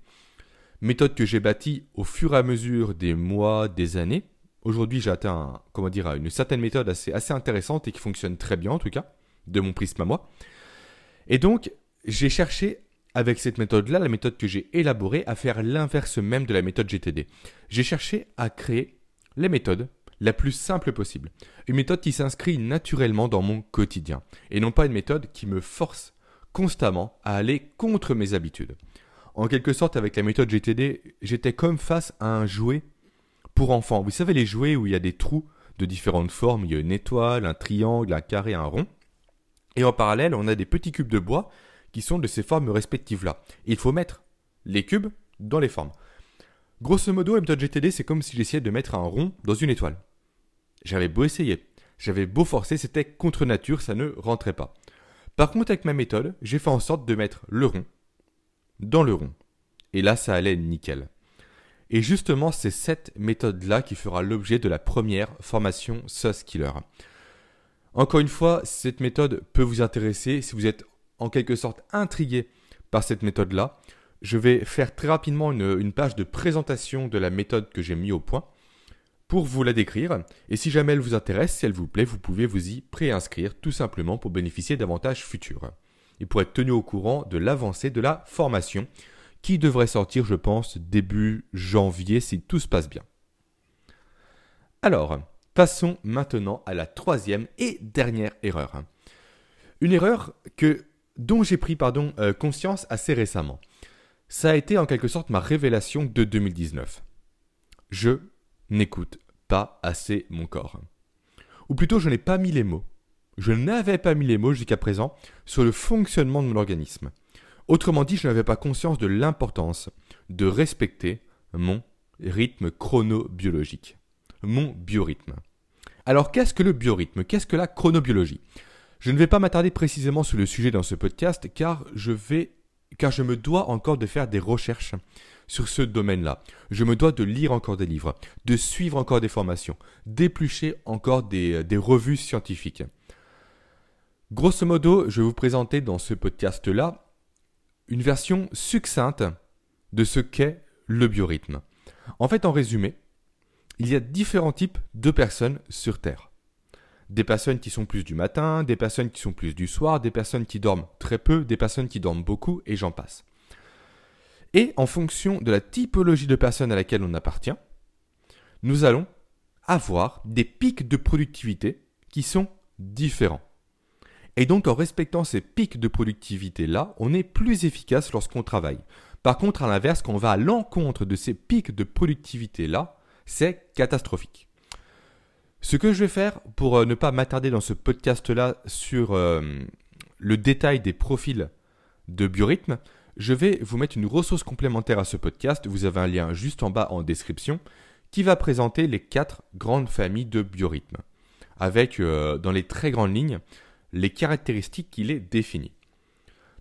Méthode 0.81 1.15
que 1.15 1.27
j'ai 1.27 1.41
bâtie 1.41 1.87
au 1.95 2.05
fur 2.05 2.35
et 2.35 2.39
à 2.39 2.43
mesure 2.43 2.95
des 2.95 3.15
mois, 3.15 3.69
des 3.69 3.97
années. 3.97 4.25
Aujourd'hui, 4.63 5.01
j'ai 5.01 5.11
atteint, 5.11 5.63
comment 5.73 5.89
dire, 5.89 6.13
une 6.13 6.31
certaine 6.31 6.61
méthode 6.61 6.89
assez, 6.89 7.13
assez 7.13 7.33
intéressante 7.33 7.89
et 7.89 7.93
qui 7.93 8.01
fonctionne 8.01 8.37
très 8.37 8.57
bien 8.57 8.73
en 8.73 8.79
tout 8.79 8.91
cas, 8.91 9.13
de 9.47 9.61
mon 9.61 9.73
prisme 9.73 10.03
à 10.03 10.05
moi. 10.05 10.29
Et 11.29 11.39
donc, 11.39 11.73
j'ai 12.05 12.29
cherché 12.29 12.86
avec 13.17 13.39
cette 13.39 13.57
méthode-là, 13.57 13.99
la 13.99 14.11
méthode 14.11 14.37
que 14.37 14.47
j'ai 14.47 14.69
élaborée, 14.79 15.25
à 15.27 15.35
faire 15.35 15.63
l'inverse 15.63 16.19
même 16.19 16.45
de 16.45 16.53
la 16.53 16.61
méthode 16.61 16.87
GTD. 16.87 17.27
J'ai 17.71 17.83
cherché 17.83 18.27
à 18.37 18.51
créer 18.51 18.99
la 19.39 19.49
méthode 19.49 19.89
la 20.21 20.35
plus 20.35 20.53
simple 20.53 20.93
possible. 20.93 21.31
Une 21.67 21.77
méthode 21.77 22.03
qui 22.03 22.13
s'inscrit 22.13 22.59
naturellement 22.59 23.27
dans 23.27 23.41
mon 23.41 23.63
quotidien. 23.63 24.23
Et 24.51 24.61
non 24.61 24.71
pas 24.71 24.85
une 24.85 24.93
méthode 24.93 25.33
qui 25.33 25.47
me 25.47 25.63
force 25.63 26.13
constamment 26.53 27.19
à 27.25 27.37
aller 27.37 27.73
contre 27.79 28.15
mes 28.15 28.35
habitudes. 28.35 28.77
En 29.35 29.47
quelque 29.47 29.73
sorte, 29.73 29.97
avec 29.97 30.15
la 30.17 30.23
méthode 30.23 30.51
GTD, 30.51 31.17
j'étais 31.23 31.55
comme 31.55 31.79
face 31.79 32.13
à 32.21 32.37
un 32.37 32.45
jouet 32.45 32.83
pour 33.55 33.71
enfants. 33.71 34.03
Vous 34.03 34.11
savez, 34.11 34.35
les 34.35 34.45
jouets 34.45 34.77
où 34.77 34.87
il 34.87 34.93
y 34.93 34.95
a 34.95 34.99
des 34.99 35.15
trous 35.15 35.49
de 35.79 35.87
différentes 35.87 36.31
formes. 36.31 36.67
Il 36.67 36.73
y 36.73 36.77
a 36.77 36.81
une 36.81 36.93
étoile, 36.93 37.47
un 37.47 37.55
triangle, 37.55 38.13
un 38.13 38.21
carré, 38.21 38.53
un 38.53 38.65
rond. 38.65 38.87
Et 39.75 39.85
en 39.85 39.95
parallèle, 39.95 40.35
on 40.35 40.49
a 40.49 40.55
des 40.55 40.67
petits 40.67 40.93
cubes 40.93 41.09
de 41.09 41.19
bois 41.19 41.51
qui 41.93 42.03
sont 42.03 42.19
de 42.19 42.27
ces 42.27 42.43
formes 42.43 42.71
respectives-là. 42.71 43.43
Il 43.65 43.77
faut 43.77 43.93
mettre 43.93 44.23
les 44.65 44.85
cubes 44.85 45.09
dans 45.41 45.59
les 45.59 45.69
formes. 45.69 45.93
Grosso 46.83 47.13
modo, 47.13 47.35
la 47.35 47.41
méthode 47.41 47.61
GTD, 47.61 47.91
c'est 47.91 48.05
comme 48.05 48.23
si 48.23 48.37
j'essayais 48.37 48.61
de 48.61 48.71
mettre 48.71 48.95
un 48.95 49.03
rond 49.03 49.33
dans 49.45 49.55
une 49.55 49.71
étoile. 49.71 49.97
J'avais 50.85 51.09
beau 51.09 51.25
essayer, 51.25 51.65
j'avais 51.99 52.27
beau 52.27 52.45
forcer, 52.45 52.77
c'était 52.77 53.05
contre 53.05 53.45
nature, 53.45 53.81
ça 53.81 53.95
ne 53.95 54.13
rentrait 54.17 54.53
pas. 54.53 54.75
Par 55.37 55.51
contre, 55.51 55.71
avec 55.71 55.85
ma 55.85 55.93
méthode, 55.93 56.35
j'ai 56.43 56.59
fait 56.59 56.71
en 56.71 56.81
sorte 56.81 57.07
de 57.07 57.15
mettre 57.15 57.45
le 57.49 57.67
rond 57.67 57.85
dans 58.81 59.03
le 59.03 59.15
rond. 59.15 59.33
Et 59.93 60.03
là, 60.03 60.17
ça 60.17 60.35
allait 60.35 60.57
nickel. 60.57 61.09
Et 61.89 62.03
justement, 62.03 62.53
c'est 62.53 62.71
cette 62.71 63.13
méthode-là 63.17 63.83
qui 63.83 63.95
fera 63.95 64.23
l'objet 64.23 64.59
de 64.59 64.69
la 64.69 64.79
première 64.79 65.37
formation 65.41 66.03
SOS 66.07 66.43
Killer. 66.43 66.73
Encore 67.95 68.21
une 68.21 68.29
fois, 68.29 68.61
cette 68.65 69.01
méthode 69.01 69.43
peut 69.53 69.63
vous 69.63 69.81
intéresser 69.81 70.43
si 70.43 70.55
vous 70.55 70.67
êtes 70.67 70.85
en 71.19 71.29
quelque 71.29 71.57
sorte 71.57 71.83
intrigué 71.93 72.49
par 72.91 73.03
cette 73.03 73.23
méthode-là. 73.23 73.81
Je 74.23 74.39
vais 74.39 74.65
faire 74.65 74.95
très 74.95 75.09
rapidement 75.09 75.53
une, 75.53 75.93
page 75.93 76.17
de 76.17 76.25
présentation 76.25 77.09
de 77.09 77.19
la 77.19 77.31
méthode 77.31 77.71
que 77.71 77.83
j'ai 77.83 77.95
mis 77.95 78.13
au 78.13 78.21
point 78.21 78.45
pour 79.29 79.45
vous 79.45 79.63
la 79.63 79.73
décrire. 79.73 80.25
Et 80.49 80.57
si 80.57 80.71
jamais 80.71 80.93
elle 80.93 81.01
vous 81.01 81.15
intéresse, 81.15 81.57
si 81.57 81.67
elle 81.67 81.73
vous 81.73 81.89
plaît, 81.89 82.05
vous 82.05 82.19
pouvez 82.19 82.47
vous 82.47 82.69
y 82.69 82.81
préinscrire 82.81 83.55
tout 83.55 83.73
simplement 83.73 84.19
pour 84.19 84.31
bénéficier 84.31 84.77
d'avantages 84.77 85.25
futurs. 85.25 85.73
Et 86.21 86.27
pour 86.27 86.41
être 86.41 86.55
tenu 86.55 86.71
au 86.71 86.83
courant 86.83 87.25
de 87.29 87.37
l'avancée 87.37 87.91
de 87.91 88.01
la 88.01 88.25
formation 88.27 88.87
qui 89.43 89.59
devrait 89.59 89.87
sortir, 89.87 90.25
je 90.25 90.35
pense, 90.35 90.79
début 90.79 91.45
janvier 91.53 92.21
si 92.21 92.41
tout 92.41 92.59
se 92.59 92.69
passe 92.69 92.89
bien. 92.89 93.03
Alors, 94.83 95.19
passons 95.55 95.99
maintenant 96.05 96.63
à 96.67 96.75
la 96.75 96.87
troisième 96.87 97.47
et 97.59 97.79
dernière 97.81 98.33
erreur. 98.43 98.83
Une 99.81 99.93
erreur 99.93 100.35
que, 100.57 100.85
dont 101.19 101.43
j'ai 101.43 101.57
pris 101.57 101.77
pardon, 101.77 102.13
euh, 102.19 102.33
conscience 102.33 102.87
assez 102.91 103.15
récemment. 103.15 103.61
Ça 104.29 104.51
a 104.51 104.57
été 104.57 104.79
en 104.79 104.87
quelque 104.87 105.09
sorte 105.09 105.31
ma 105.31 105.41
révélation 105.41 106.05
de 106.05 106.25
2019. 106.25 107.03
Je 107.91 108.19
n'écoute 108.71 109.19
pas 109.49 109.79
assez 109.83 110.27
mon 110.31 110.47
corps. 110.47 110.81
Ou 111.69 111.75
plutôt, 111.75 111.99
je 111.99 112.11
n'ai 112.11 112.19
pas 112.19 112.39
mis 112.39 112.53
les 112.53 112.65
mots. 112.65 112.85
Je 113.39 113.53
n'avais 113.53 113.99
pas 113.99 114.15
mis 114.15 114.27
les 114.27 114.39
mots 114.39 114.55
jusqu'à 114.55 114.77
présent 114.77 115.15
sur 115.45 115.63
le 115.63 115.73
fonctionnement 115.73 116.43
de 116.43 116.49
mon 116.49 116.57
organisme. 116.57 117.11
Autrement 117.69 118.05
dit, 118.05 118.17
je 118.17 118.29
n'avais 118.29 118.45
pas 118.45 118.57
conscience 118.57 118.99
de 118.99 119.07
l'importance 119.07 119.91
de 120.31 120.47
respecter 120.47 121.21
mon 121.53 121.83
rythme 122.21 122.71
chronobiologique, 122.71 123.99
mon 124.43 124.73
biorhythme. 124.73 125.35
Alors 126.07 126.31
qu'est-ce 126.31 126.55
que 126.55 126.63
le 126.63 126.73
biorhythme? 126.73 127.25
Qu'est-ce 127.25 127.47
que 127.47 127.57
la 127.57 127.67
chronobiologie? 127.67 128.41
Je 129.07 129.13
ne 129.13 129.19
vais 129.19 129.29
pas 129.29 129.39
m'attarder 129.39 129.71
précisément 129.71 130.25
sur 130.25 130.37
le 130.37 130.47
sujet 130.47 130.73
dans 130.73 130.83
ce 130.83 130.97
podcast 130.97 131.49
car 131.55 131.85
je 131.95 132.11
vais 132.11 132.51
car 132.99 133.13
je 133.13 133.23
me 133.23 133.37
dois 133.37 133.71
encore 133.71 133.99
de 133.99 134.07
faire 134.07 134.27
des 134.27 134.41
recherches 134.41 134.97
sur 135.47 135.69
ce 135.69 135.83
domaine-là. 135.83 136.43
Je 136.73 136.83
me 136.83 136.97
dois 136.97 137.13
de 137.13 137.23
lire 137.23 137.53
encore 137.53 137.77
des 137.77 137.87
livres, 137.87 138.17
de 138.47 138.57
suivre 138.57 138.99
encore 138.99 139.21
des 139.21 139.29
formations, 139.29 139.77
d'éplucher 140.07 140.75
encore 140.87 141.23
des, 141.23 141.63
des 141.63 141.77
revues 141.77 142.17
scientifiques. 142.17 142.83
Grosso 144.33 144.67
modo, 144.67 145.09
je 145.09 145.21
vais 145.21 145.27
vous 145.29 145.33
présenter 145.33 145.81
dans 145.81 145.99
ce 145.99 146.13
podcast-là 146.13 147.15
une 147.87 148.03
version 148.03 148.49
succincte 148.53 149.23
de 149.93 150.03
ce 150.03 150.19
qu'est 150.19 150.65
le 150.89 151.07
biorhythme. 151.07 151.61
En 152.19 152.27
fait, 152.27 152.45
en 152.45 152.51
résumé, 152.51 152.97
il 153.79 153.89
y 153.89 153.95
a 153.95 154.01
différents 154.01 154.51
types 154.51 154.79
de 154.95 155.13
personnes 155.13 155.61
sur 155.69 156.01
Terre. 156.01 156.26
Des 157.09 157.25
personnes 157.25 157.61
qui 157.61 157.71
sont 157.71 157.87
plus 157.87 158.05
du 158.05 158.15
matin, 158.15 158.65
des 158.65 158.77
personnes 158.77 159.11
qui 159.11 159.21
sont 159.21 159.33
plus 159.33 159.55
du 159.55 159.67
soir, 159.67 160.01
des 160.01 160.11
personnes 160.11 160.47
qui 160.47 160.61
dorment 160.61 160.87
très 160.99 161.19
peu, 161.19 161.45
des 161.45 161.57
personnes 161.57 161.89
qui 161.89 162.01
dorment 162.01 162.25
beaucoup, 162.25 162.63
et 162.67 162.77
j'en 162.77 162.91
passe. 162.91 163.25
Et 164.55 164.73
en 164.77 164.87
fonction 164.87 165.39
de 165.41 165.51
la 165.51 165.61
typologie 165.61 166.27
de 166.27 166.37
personnes 166.37 166.73
à 166.73 166.77
laquelle 166.77 167.03
on 167.03 167.15
appartient, 167.15 167.53
nous 168.63 168.85
allons 168.85 169.07
avoir 169.67 170.23
des 170.25 170.45
pics 170.45 170.89
de 170.89 170.97
productivité 170.97 171.85
qui 172.09 172.23
sont 172.23 172.49
différents. 172.79 173.41
Et 174.37 174.47
donc 174.47 174.69
en 174.69 174.75
respectant 174.75 175.25
ces 175.25 175.41
pics 175.41 175.81
de 175.81 175.89
productivité-là, 175.89 176.95
on 176.99 177.15
est 177.15 177.23
plus 177.23 177.65
efficace 177.65 178.13
lorsqu'on 178.13 178.43
travaille. 178.43 178.81
Par 179.23 179.39
contre, 179.39 179.63
à 179.63 179.69
l'inverse, 179.69 180.03
quand 180.03 180.13
on 180.13 180.19
va 180.19 180.33
à 180.33 180.37
l'encontre 180.37 181.05
de 181.05 181.17
ces 181.17 181.35
pics 181.35 181.75
de 181.75 181.85
productivité-là, 181.85 182.97
c'est 183.25 183.73
catastrophique. 183.75 184.46
Ce 185.69 185.77
que 185.77 185.93
je 185.93 186.05
vais 186.05 186.09
faire 186.09 186.39
pour 186.55 186.79
euh, 186.79 186.85
ne 186.85 186.95
pas 186.95 187.11
m'attarder 187.11 187.51
dans 187.51 187.61
ce 187.61 187.73
podcast-là 187.73 188.63
sur 188.67 189.17
euh, 189.17 189.43
le 190.17 190.37
détail 190.37 190.79
des 190.79 190.93
profils 190.93 191.51
de 192.07 192.29
biorhythme, 192.29 192.79
je 193.17 193.35
vais 193.35 193.59
vous 193.63 193.77
mettre 193.77 193.97
une 193.97 194.07
ressource 194.07 194.45
complémentaire 194.45 195.01
à 195.01 195.05
ce 195.05 195.17
podcast. 195.17 195.67
Vous 195.67 195.85
avez 195.85 195.99
un 195.99 196.07
lien 196.07 196.33
juste 196.33 196.63
en 196.63 196.71
bas 196.71 196.87
en 196.93 197.03
description 197.03 197.59
qui 198.13 198.23
va 198.23 198.37
présenter 198.37 198.87
les 198.87 199.01
quatre 199.01 199.43
grandes 199.57 199.89
familles 199.89 200.27
de 200.27 200.41
biorhythmes, 200.41 200.99
avec 201.59 201.99
euh, 201.99 202.39
dans 202.39 202.53
les 202.53 202.63
très 202.63 202.93
grandes 202.93 203.17
lignes 203.17 203.41
les 203.93 204.11
caractéristiques 204.11 204.93
qu'il 204.93 205.11
est 205.11 205.19
défini. 205.19 205.73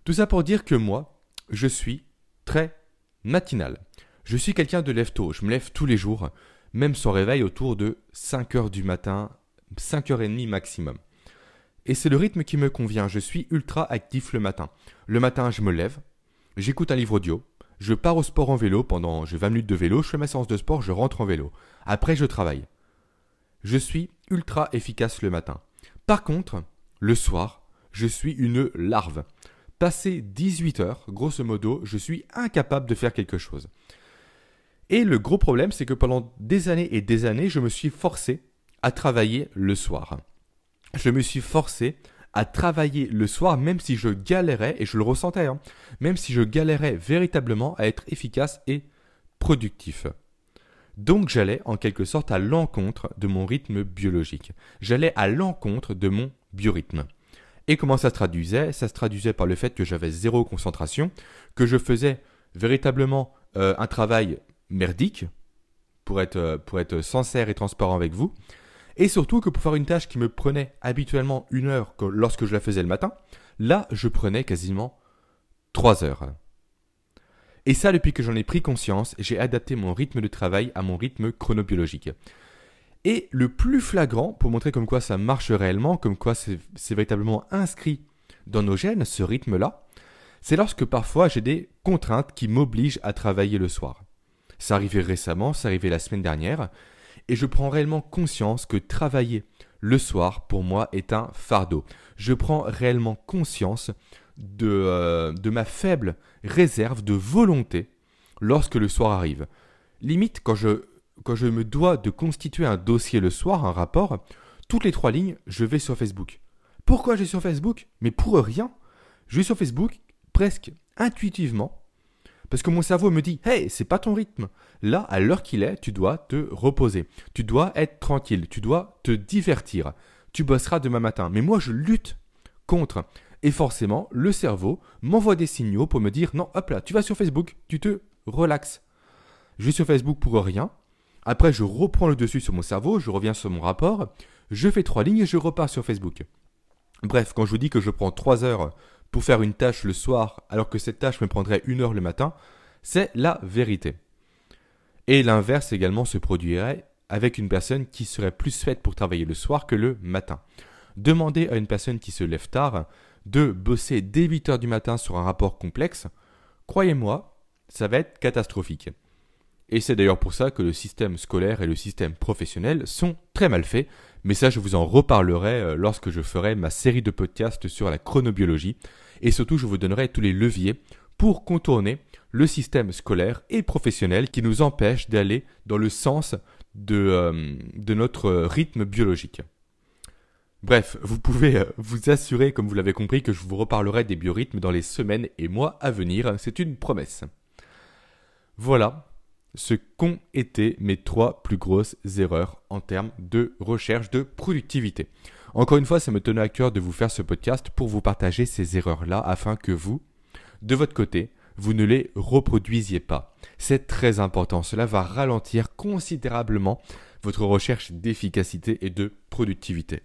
Tout 0.04 0.14
ça 0.14 0.26
pour 0.26 0.42
dire 0.42 0.64
que 0.64 0.74
moi, 0.74 1.22
je 1.50 1.68
suis 1.68 2.02
très 2.44 2.76
matinal. 3.22 3.78
Je 4.24 4.36
suis 4.36 4.52
quelqu'un 4.52 4.82
de 4.82 4.90
lève 4.90 5.12
tôt, 5.12 5.32
je 5.32 5.44
me 5.44 5.50
lève 5.50 5.70
tous 5.70 5.86
les 5.86 5.96
jours, 5.96 6.28
même 6.76 6.94
sans 6.94 7.10
réveil 7.10 7.42
autour 7.42 7.74
de 7.74 7.96
5 8.12 8.54
heures 8.54 8.70
du 8.70 8.84
matin, 8.84 9.30
5 9.78 10.10
h 10.10 10.16
30 10.16 10.46
maximum. 10.46 10.98
Et 11.86 11.94
c'est 11.94 12.10
le 12.10 12.18
rythme 12.18 12.44
qui 12.44 12.58
me 12.58 12.68
convient, 12.68 13.08
je 13.08 13.18
suis 13.18 13.46
ultra 13.50 13.90
actif 13.90 14.34
le 14.34 14.40
matin. 14.40 14.68
Le 15.06 15.18
matin, 15.18 15.50
je 15.50 15.62
me 15.62 15.72
lève, 15.72 15.98
j'écoute 16.58 16.90
un 16.90 16.96
livre 16.96 17.14
audio, 17.14 17.42
je 17.78 17.94
pars 17.94 18.16
au 18.16 18.22
sport 18.22 18.50
en 18.50 18.56
vélo 18.56 18.84
pendant 18.84 19.24
20 19.24 19.48
minutes 19.48 19.66
de 19.66 19.74
vélo, 19.74 20.02
je 20.02 20.10
fais 20.10 20.18
ma 20.18 20.26
séance 20.26 20.48
de 20.48 20.56
sport, 20.58 20.82
je 20.82 20.92
rentre 20.92 21.22
en 21.22 21.24
vélo. 21.24 21.50
Après, 21.86 22.14
je 22.14 22.26
travaille. 22.26 22.66
Je 23.64 23.78
suis 23.78 24.10
ultra 24.30 24.68
efficace 24.72 25.22
le 25.22 25.30
matin. 25.30 25.60
Par 26.06 26.24
contre, 26.24 26.62
le 27.00 27.14
soir, 27.14 27.62
je 27.92 28.06
suis 28.06 28.32
une 28.32 28.70
larve. 28.74 29.24
Passé 29.78 30.20
18 30.20 30.80
heures, 30.80 31.06
grosso 31.08 31.42
modo, 31.42 31.80
je 31.84 31.96
suis 31.96 32.26
incapable 32.34 32.86
de 32.86 32.94
faire 32.94 33.14
quelque 33.14 33.38
chose. 33.38 33.68
Et 34.90 35.04
le 35.04 35.18
gros 35.18 35.38
problème, 35.38 35.72
c'est 35.72 35.86
que 35.86 35.94
pendant 35.94 36.32
des 36.38 36.68
années 36.68 36.94
et 36.94 37.00
des 37.00 37.24
années, 37.24 37.48
je 37.48 37.60
me 37.60 37.68
suis 37.68 37.90
forcé 37.90 38.42
à 38.82 38.92
travailler 38.92 39.48
le 39.54 39.74
soir. 39.74 40.18
Je 40.94 41.10
me 41.10 41.20
suis 41.20 41.40
forcé 41.40 41.96
à 42.32 42.44
travailler 42.44 43.06
le 43.06 43.26
soir, 43.26 43.56
même 43.56 43.80
si 43.80 43.96
je 43.96 44.10
galérais, 44.10 44.76
et 44.78 44.86
je 44.86 44.96
le 44.96 45.02
ressentais, 45.02 45.46
hein, 45.46 45.58
même 46.00 46.16
si 46.16 46.32
je 46.32 46.42
galérais 46.42 46.94
véritablement 46.94 47.74
à 47.76 47.86
être 47.86 48.04
efficace 48.08 48.60
et 48.66 48.82
productif. 49.38 50.06
Donc 50.96 51.28
j'allais 51.28 51.60
en 51.64 51.76
quelque 51.76 52.04
sorte 52.04 52.30
à 52.30 52.38
l'encontre 52.38 53.10
de 53.18 53.26
mon 53.26 53.44
rythme 53.46 53.82
biologique. 53.82 54.52
J'allais 54.80 55.12
à 55.16 55.28
l'encontre 55.28 55.94
de 55.94 56.08
mon 56.08 56.30
biorhythme. 56.52 57.04
Et 57.68 57.76
comment 57.76 57.96
ça 57.96 58.10
se 58.10 58.14
traduisait? 58.14 58.72
Ça 58.72 58.88
se 58.88 58.94
traduisait 58.94 59.32
par 59.32 59.46
le 59.46 59.56
fait 59.56 59.74
que 59.74 59.84
j'avais 59.84 60.10
zéro 60.10 60.44
concentration, 60.44 61.10
que 61.54 61.66
je 61.66 61.78
faisais 61.78 62.20
véritablement 62.54 63.34
euh, 63.56 63.74
un 63.78 63.86
travail 63.86 64.38
merdique, 64.70 65.26
pour 66.04 66.20
être, 66.20 66.36
euh, 66.36 66.58
pour 66.58 66.80
être 66.80 67.00
sincère 67.00 67.48
et 67.48 67.54
transparent 67.54 67.96
avec 67.96 68.12
vous, 68.12 68.32
et 68.96 69.08
surtout 69.08 69.40
que 69.40 69.50
pour 69.50 69.62
faire 69.62 69.74
une 69.74 69.86
tâche 69.86 70.08
qui 70.08 70.18
me 70.18 70.28
prenait 70.28 70.74
habituellement 70.80 71.46
une 71.50 71.66
heure 71.66 71.94
lorsque 72.00 72.46
je 72.46 72.52
la 72.52 72.60
faisais 72.60 72.82
le 72.82 72.88
matin, 72.88 73.12
là 73.58 73.86
je 73.90 74.08
prenais 74.08 74.44
quasiment 74.44 74.98
trois 75.72 76.02
heures. 76.02 76.32
Et 77.66 77.74
ça, 77.74 77.92
depuis 77.92 78.12
que 78.12 78.22
j'en 78.22 78.36
ai 78.36 78.44
pris 78.44 78.62
conscience, 78.62 79.14
j'ai 79.18 79.38
adapté 79.38 79.74
mon 79.74 79.92
rythme 79.92 80.20
de 80.20 80.28
travail 80.28 80.70
à 80.74 80.82
mon 80.82 80.96
rythme 80.96 81.32
chronobiologique. 81.32 82.10
Et 83.04 83.28
le 83.32 83.48
plus 83.48 83.80
flagrant, 83.80 84.32
pour 84.32 84.50
montrer 84.50 84.72
comme 84.72 84.86
quoi 84.86 85.00
ça 85.00 85.18
marche 85.18 85.50
réellement, 85.50 85.96
comme 85.96 86.16
quoi 86.16 86.34
c'est 86.34 86.58
véritablement 86.90 87.44
inscrit 87.50 88.00
dans 88.46 88.62
nos 88.62 88.76
gènes, 88.76 89.04
ce 89.04 89.22
rythme-là, 89.22 89.86
c'est 90.40 90.56
lorsque 90.56 90.84
parfois 90.84 91.28
j'ai 91.28 91.40
des 91.40 91.68
contraintes 91.82 92.32
qui 92.34 92.46
m'obligent 92.46 93.00
à 93.02 93.12
travailler 93.12 93.58
le 93.58 93.68
soir. 93.68 94.05
Ça 94.58 94.76
arrivait 94.76 95.00
récemment, 95.00 95.52
ça 95.52 95.68
arrivait 95.68 95.90
la 95.90 95.98
semaine 95.98 96.22
dernière, 96.22 96.70
et 97.28 97.36
je 97.36 97.46
prends 97.46 97.68
réellement 97.68 98.00
conscience 98.00 98.66
que 98.66 98.76
travailler 98.76 99.44
le 99.80 99.98
soir, 99.98 100.46
pour 100.46 100.62
moi, 100.62 100.88
est 100.92 101.12
un 101.12 101.30
fardeau. 101.32 101.84
Je 102.16 102.32
prends 102.32 102.62
réellement 102.62 103.16
conscience 103.26 103.90
de, 104.36 104.68
euh, 104.68 105.32
ma 105.44 105.64
faible 105.64 106.16
réserve 106.44 107.02
de 107.02 107.14
volonté 107.14 107.90
lorsque 108.40 108.74
le 108.74 108.88
soir 108.88 109.12
arrive. 109.12 109.46
Limite, 110.00 110.40
quand 110.42 110.54
je 110.54 110.84
quand 111.24 111.34
je 111.34 111.46
me 111.46 111.64
dois 111.64 111.96
de 111.96 112.10
constituer 112.10 112.66
un 112.66 112.76
dossier 112.76 113.20
le 113.20 113.30
soir, 113.30 113.64
un 113.64 113.72
rapport, 113.72 114.24
toutes 114.68 114.84
les 114.84 114.92
trois 114.92 115.10
lignes, 115.10 115.36
je 115.46 115.64
vais 115.64 115.78
sur 115.78 115.96
Facebook. 115.96 116.40
Pourquoi 116.84 117.16
je 117.16 117.20
vais 117.20 117.26
sur 117.26 117.40
Facebook? 117.40 117.88
Mais 118.00 118.10
pour 118.10 118.36
rien. 118.36 118.70
Je 119.26 119.38
vais 119.38 119.42
sur 119.42 119.56
Facebook 119.56 120.00
presque 120.32 120.72
intuitivement 120.96 121.82
parce 122.50 122.62
que 122.62 122.70
mon 122.70 122.82
cerveau 122.82 123.10
me 123.10 123.22
dit 123.22 123.40
Hey, 123.44 123.70
c'est 123.70 123.84
pas 123.84 123.98
ton 123.98 124.14
rythme. 124.14 124.48
Là, 124.82 125.00
à 125.08 125.20
l'heure 125.20 125.42
qu'il 125.42 125.62
est, 125.62 125.80
tu 125.80 125.92
dois 125.92 126.18
te 126.18 126.48
reposer. 126.50 127.06
Tu 127.34 127.44
dois 127.44 127.72
être 127.74 127.98
tranquille. 128.00 128.48
Tu 128.48 128.60
dois 128.60 129.00
te 129.02 129.10
divertir. 129.10 129.92
Tu 130.32 130.44
bosseras 130.44 130.80
demain 130.80 131.00
matin. 131.00 131.28
Mais 131.30 131.42
moi, 131.42 131.58
je 131.58 131.72
lutte 131.72 132.18
contre. 132.66 133.04
Et 133.42 133.50
forcément, 133.50 134.08
le 134.10 134.32
cerveau 134.32 134.80
m'envoie 135.02 135.36
des 135.36 135.46
signaux 135.46 135.86
pour 135.86 136.00
me 136.00 136.10
dire 136.10 136.30
Non, 136.34 136.48
hop 136.54 136.70
là, 136.70 136.80
tu 136.80 136.92
vas 136.92 137.02
sur 137.02 137.16
Facebook, 137.16 137.56
tu 137.68 137.80
te 137.80 138.00
relaxes. 138.26 138.82
Je 139.58 139.66
vais 139.66 139.72
sur 139.72 139.86
Facebook 139.86 140.18
pour 140.18 140.34
rien. 140.44 140.70
Après, 141.24 141.52
je 141.52 141.64
reprends 141.64 142.08
le 142.08 142.16
dessus 142.16 142.40
sur 142.40 142.52
mon 142.52 142.62
cerveau, 142.62 142.98
je 142.98 143.10
reviens 143.10 143.34
sur 143.34 143.50
mon 143.50 143.60
rapport, 143.60 144.08
je 144.50 144.70
fais 144.70 144.82
trois 144.82 145.02
lignes 145.02 145.18
et 145.18 145.26
je 145.26 145.36
repars 145.36 145.68
sur 145.68 145.84
Facebook. 145.84 146.22
Bref, 147.02 147.32
quand 147.34 147.44
je 147.44 147.50
vous 147.50 147.58
dis 147.58 147.70
que 147.70 147.80
je 147.80 147.90
prends 147.90 148.10
trois 148.10 148.44
heures 148.44 148.70
pour 149.10 149.24
faire 149.24 149.42
une 149.42 149.54
tâche 149.54 149.84
le 149.84 149.92
soir, 149.92 150.42
alors 150.48 150.68
que 150.68 150.78
cette 150.78 150.98
tâche 150.98 151.20
me 151.20 151.26
prendrait 151.26 151.62
une 151.66 151.80
heure 151.80 151.94
le 151.94 152.00
matin, 152.00 152.34
c'est 152.82 153.10
la 153.14 153.40
vérité. 153.42 153.96
Et 155.06 155.22
l'inverse 155.22 155.72
également 155.72 156.04
se 156.04 156.18
produirait 156.18 156.86
avec 157.08 157.38
une 157.38 157.48
personne 157.48 157.86
qui 157.86 158.04
serait 158.04 158.32
plus 158.32 158.62
faite 158.62 158.82
pour 158.82 158.94
travailler 158.94 159.24
le 159.24 159.34
soir 159.34 159.66
que 159.66 159.76
le 159.76 159.98
matin. 160.02 160.40
Demandez 160.96 161.48
à 161.48 161.56
une 161.56 161.66
personne 161.66 161.98
qui 161.98 162.10
se 162.10 162.24
lève 162.24 162.48
tard 162.48 162.86
de 163.26 163.50
bosser 163.52 164.02
dès 164.02 164.24
8 164.24 164.48
heures 164.48 164.58
du 164.58 164.66
matin 164.66 164.96
sur 164.96 165.16
un 165.16 165.22
rapport 165.22 165.58
complexe, 165.58 166.06
croyez-moi, 166.66 167.38
ça 167.68 167.88
va 167.88 167.98
être 167.98 168.18
catastrophique. 168.18 168.90
Et 169.68 169.80
c'est 169.80 169.96
d'ailleurs 169.96 170.20
pour 170.20 170.32
ça 170.32 170.50
que 170.50 170.62
le 170.62 170.72
système 170.72 171.18
scolaire 171.18 171.60
et 171.60 171.66
le 171.66 171.74
système 171.74 172.14
professionnel 172.14 172.86
sont 172.86 173.16
très 173.34 173.48
mal 173.48 173.64
faits, 173.64 173.88
mais 174.26 174.34
ça 174.34 174.50
je 174.50 174.58
vous 174.58 174.74
en 174.74 174.84
reparlerai 174.84 175.60
euh, 175.60 175.76
lorsque 175.76 176.10
je 176.10 176.20
ferai 176.20 176.56
ma 176.56 176.68
série 176.68 177.00
de 177.00 177.12
podcasts 177.12 177.68
sur 177.68 177.88
la 177.88 177.96
chronobiologie, 177.96 178.76
et 179.22 179.30
surtout 179.30 179.56
je 179.56 179.66
vous 179.66 179.78
donnerai 179.78 180.08
tous 180.08 180.20
les 180.20 180.32
leviers 180.32 180.82
pour 181.16 181.44
contourner 181.44 181.98
le 182.32 182.46
système 182.48 182.90
scolaire 182.90 183.42
et 183.50 183.62
professionnel 183.62 184.28
qui 184.28 184.42
nous 184.42 184.62
empêche 184.62 185.08
d'aller 185.08 185.44
dans 185.64 185.78
le 185.78 185.88
sens 185.88 186.34
de, 186.74 186.96
euh, 186.96 187.94
notre 187.94 188.30
rythme 188.32 188.84
biologique. 188.84 189.42
Bref, 190.64 190.96
vous 191.02 191.20
pouvez 191.20 191.58
euh, 191.58 191.64
vous 191.76 192.10
assurer, 192.10 192.52
comme 192.52 192.66
vous 192.66 192.74
l'avez 192.74 192.92
compris, 192.92 193.22
que 193.22 193.32
je 193.32 193.42
vous 193.42 193.56
reparlerai 193.56 194.02
des 194.02 194.16
biorhythmes 194.16 194.58
dans 194.58 194.72
les 194.72 194.82
semaines 194.82 195.28
et 195.38 195.46
mois 195.46 195.78
à 195.80 195.92
venir. 195.92 196.34
C'est 196.38 196.58
une 196.58 196.76
promesse. 196.76 197.22
Voilà 198.58 199.06
ce 199.56 199.74
qu'ont 199.74 200.18
été 200.34 200.76
mes 200.78 200.96
trois 200.96 201.42
plus 201.42 201.56
grosses 201.56 201.96
erreurs 202.18 202.62
en 202.70 202.80
termes 202.80 203.10
de 203.18 203.56
recherche 203.58 204.10
de 204.10 204.22
productivité. 204.22 205.08
Encore 205.54 205.78
une 205.78 205.86
fois, 205.86 206.00
ça 206.00 206.12
me 206.12 206.20
tenait 206.20 206.42
à 206.42 206.48
cœur 206.48 206.70
de 206.70 206.80
vous 206.80 206.92
faire 206.92 207.10
ce 207.10 207.22
podcast 207.22 207.70
pour 207.70 207.88
vous 207.88 208.02
partager 208.02 208.46
ces 208.46 208.76
erreurs-là 208.76 209.18
afin 209.18 209.56
que 209.56 209.72
vous, 209.72 210.02
de 210.62 210.74
votre 210.74 210.94
côté, 210.94 211.30
vous 211.56 211.72
ne 211.72 211.84
les 211.84 212.10
reproduisiez 212.14 213.00
pas. 213.00 213.34
C'est 213.58 213.86
très 213.86 214.20
important. 214.20 214.62
Cela 214.62 214.86
va 214.86 215.02
ralentir 215.02 215.74
considérablement 215.74 216.80
votre 217.22 217.44
recherche 217.44 217.92
d'efficacité 217.92 218.84
et 218.84 218.90
de 218.90 219.12
productivité. 219.30 220.02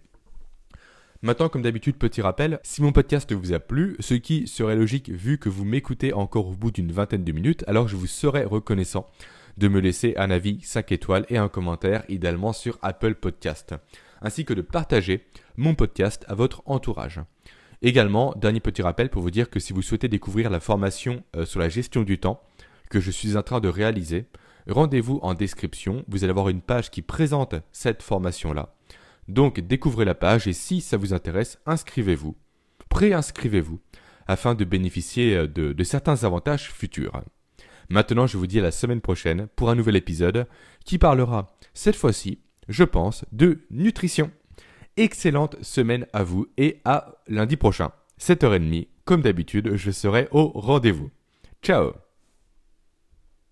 Maintenant, 1.24 1.50
comme 1.50 1.62
d'habitude, 1.62 1.98
petit 1.98 2.22
rappel, 2.22 2.60
si 2.64 2.82
mon 2.82 2.92
podcast 2.92 3.32
vous 3.32 3.54
a 3.54 3.60
plu, 3.60 3.96
ce 4.00 4.16
qui 4.16 4.48
serait 4.48 4.76
logique 4.76 5.10
vu 5.10 5.38
que 5.38 5.50
vous 5.50 5.66
m'écoutez 5.66 6.14
encore 6.14 6.48
au 6.48 6.56
bout 6.56 6.72
d'une 6.72 6.92
vingtaine 6.92 7.24
de 7.24 7.32
minutes, 7.32 7.64
alors 7.68 7.88
je 7.88 7.96
vous 7.96 8.08
serais 8.08 8.44
reconnaissant 8.44 9.06
de 9.58 9.68
me 9.68 9.80
laisser 9.80 10.14
un 10.18 10.32
avis 10.32 10.62
5 10.62 10.92
étoiles 10.92 11.26
et 11.30 11.38
un 11.38 11.50
commentaire, 11.50 12.04
idéalement 12.10 12.54
sur 12.54 12.78
Apple 12.82 13.16
Podcast, 13.16 13.76
ainsi 14.22 14.46
que 14.46 14.54
de 14.54 14.62
partager 14.62 15.26
mon 15.58 15.76
podcast 15.76 16.26
à 16.28 16.36
votre 16.36 16.62
entourage. 16.66 17.22
Également, 17.82 18.34
dernier 18.36 18.60
petit 18.60 18.82
rappel 18.82 19.10
pour 19.10 19.24
vous 19.24 19.32
dire 19.32 19.50
que 19.50 19.60
si 19.60 19.74
vous 19.74 19.82
souhaitez 19.82 20.08
découvrir 20.08 20.50
la 20.50 20.60
formation 20.60 21.24
euh, 21.36 21.46
sur 21.46 21.60
la 21.60 21.70
gestion 21.70 22.04
du 22.04 22.20
temps 22.20 22.42
que 22.90 23.00
je 23.00 23.10
suis 23.10 23.38
en 23.38 23.42
train 23.42 23.60
de 23.60 23.70
réaliser, 23.70 24.26
rendez-vous 24.68 25.20
en 25.24 25.34
description, 25.34 26.06
vous 26.08 26.24
allez 26.24 26.32
avoir 26.32 26.50
une 26.50 26.62
page 26.62 26.92
qui 26.92 27.02
présente 27.02 27.56
cette 27.72 28.04
formation-là. 28.04 28.76
Donc 29.28 29.60
découvrez 29.60 30.06
la 30.06 30.14
page 30.14 30.48
et 30.48 30.54
si 30.54 30.82
ça 30.82 30.98
vous 30.98 31.14
intéresse, 31.14 31.60
inscrivez-vous, 31.66 32.36
préinscrivez-vous, 32.90 33.80
afin 34.28 34.54
de 34.54 34.64
bénéficier 34.64 35.36
euh, 35.36 35.48
de, 35.48 35.74
de 35.74 35.84
certains 35.84 36.24
avantages 36.24 36.72
futurs. 36.72 37.24
Maintenant, 37.92 38.26
je 38.26 38.38
vous 38.38 38.48
dis 38.48 38.60
à 38.60 38.64
la 38.64 38.72
semaine 38.72 39.02
prochaine 39.02 39.48
pour 39.58 39.70
un 39.70 39.76
nouvel 39.76 39.98
épisode 39.98 40.48
qui 40.86 40.98
parlera, 40.98 41.54
cette 41.74 41.98
fois-ci, 41.98 42.40
je 42.70 42.86
pense, 42.86 43.26
de 43.34 43.60
nutrition. 43.70 44.32
Excellente 44.96 45.58
semaine 45.62 46.08
à 46.14 46.24
vous 46.24 46.48
et 46.58 46.80
à 46.86 47.16
lundi 47.28 47.58
prochain, 47.58 47.92
7h30. 48.18 48.88
Comme 49.04 49.22
d'habitude, 49.22 49.76
je 49.76 49.92
serai 49.92 50.30
au 50.32 50.54
rendez-vous. 50.56 51.10
Ciao 51.62 51.92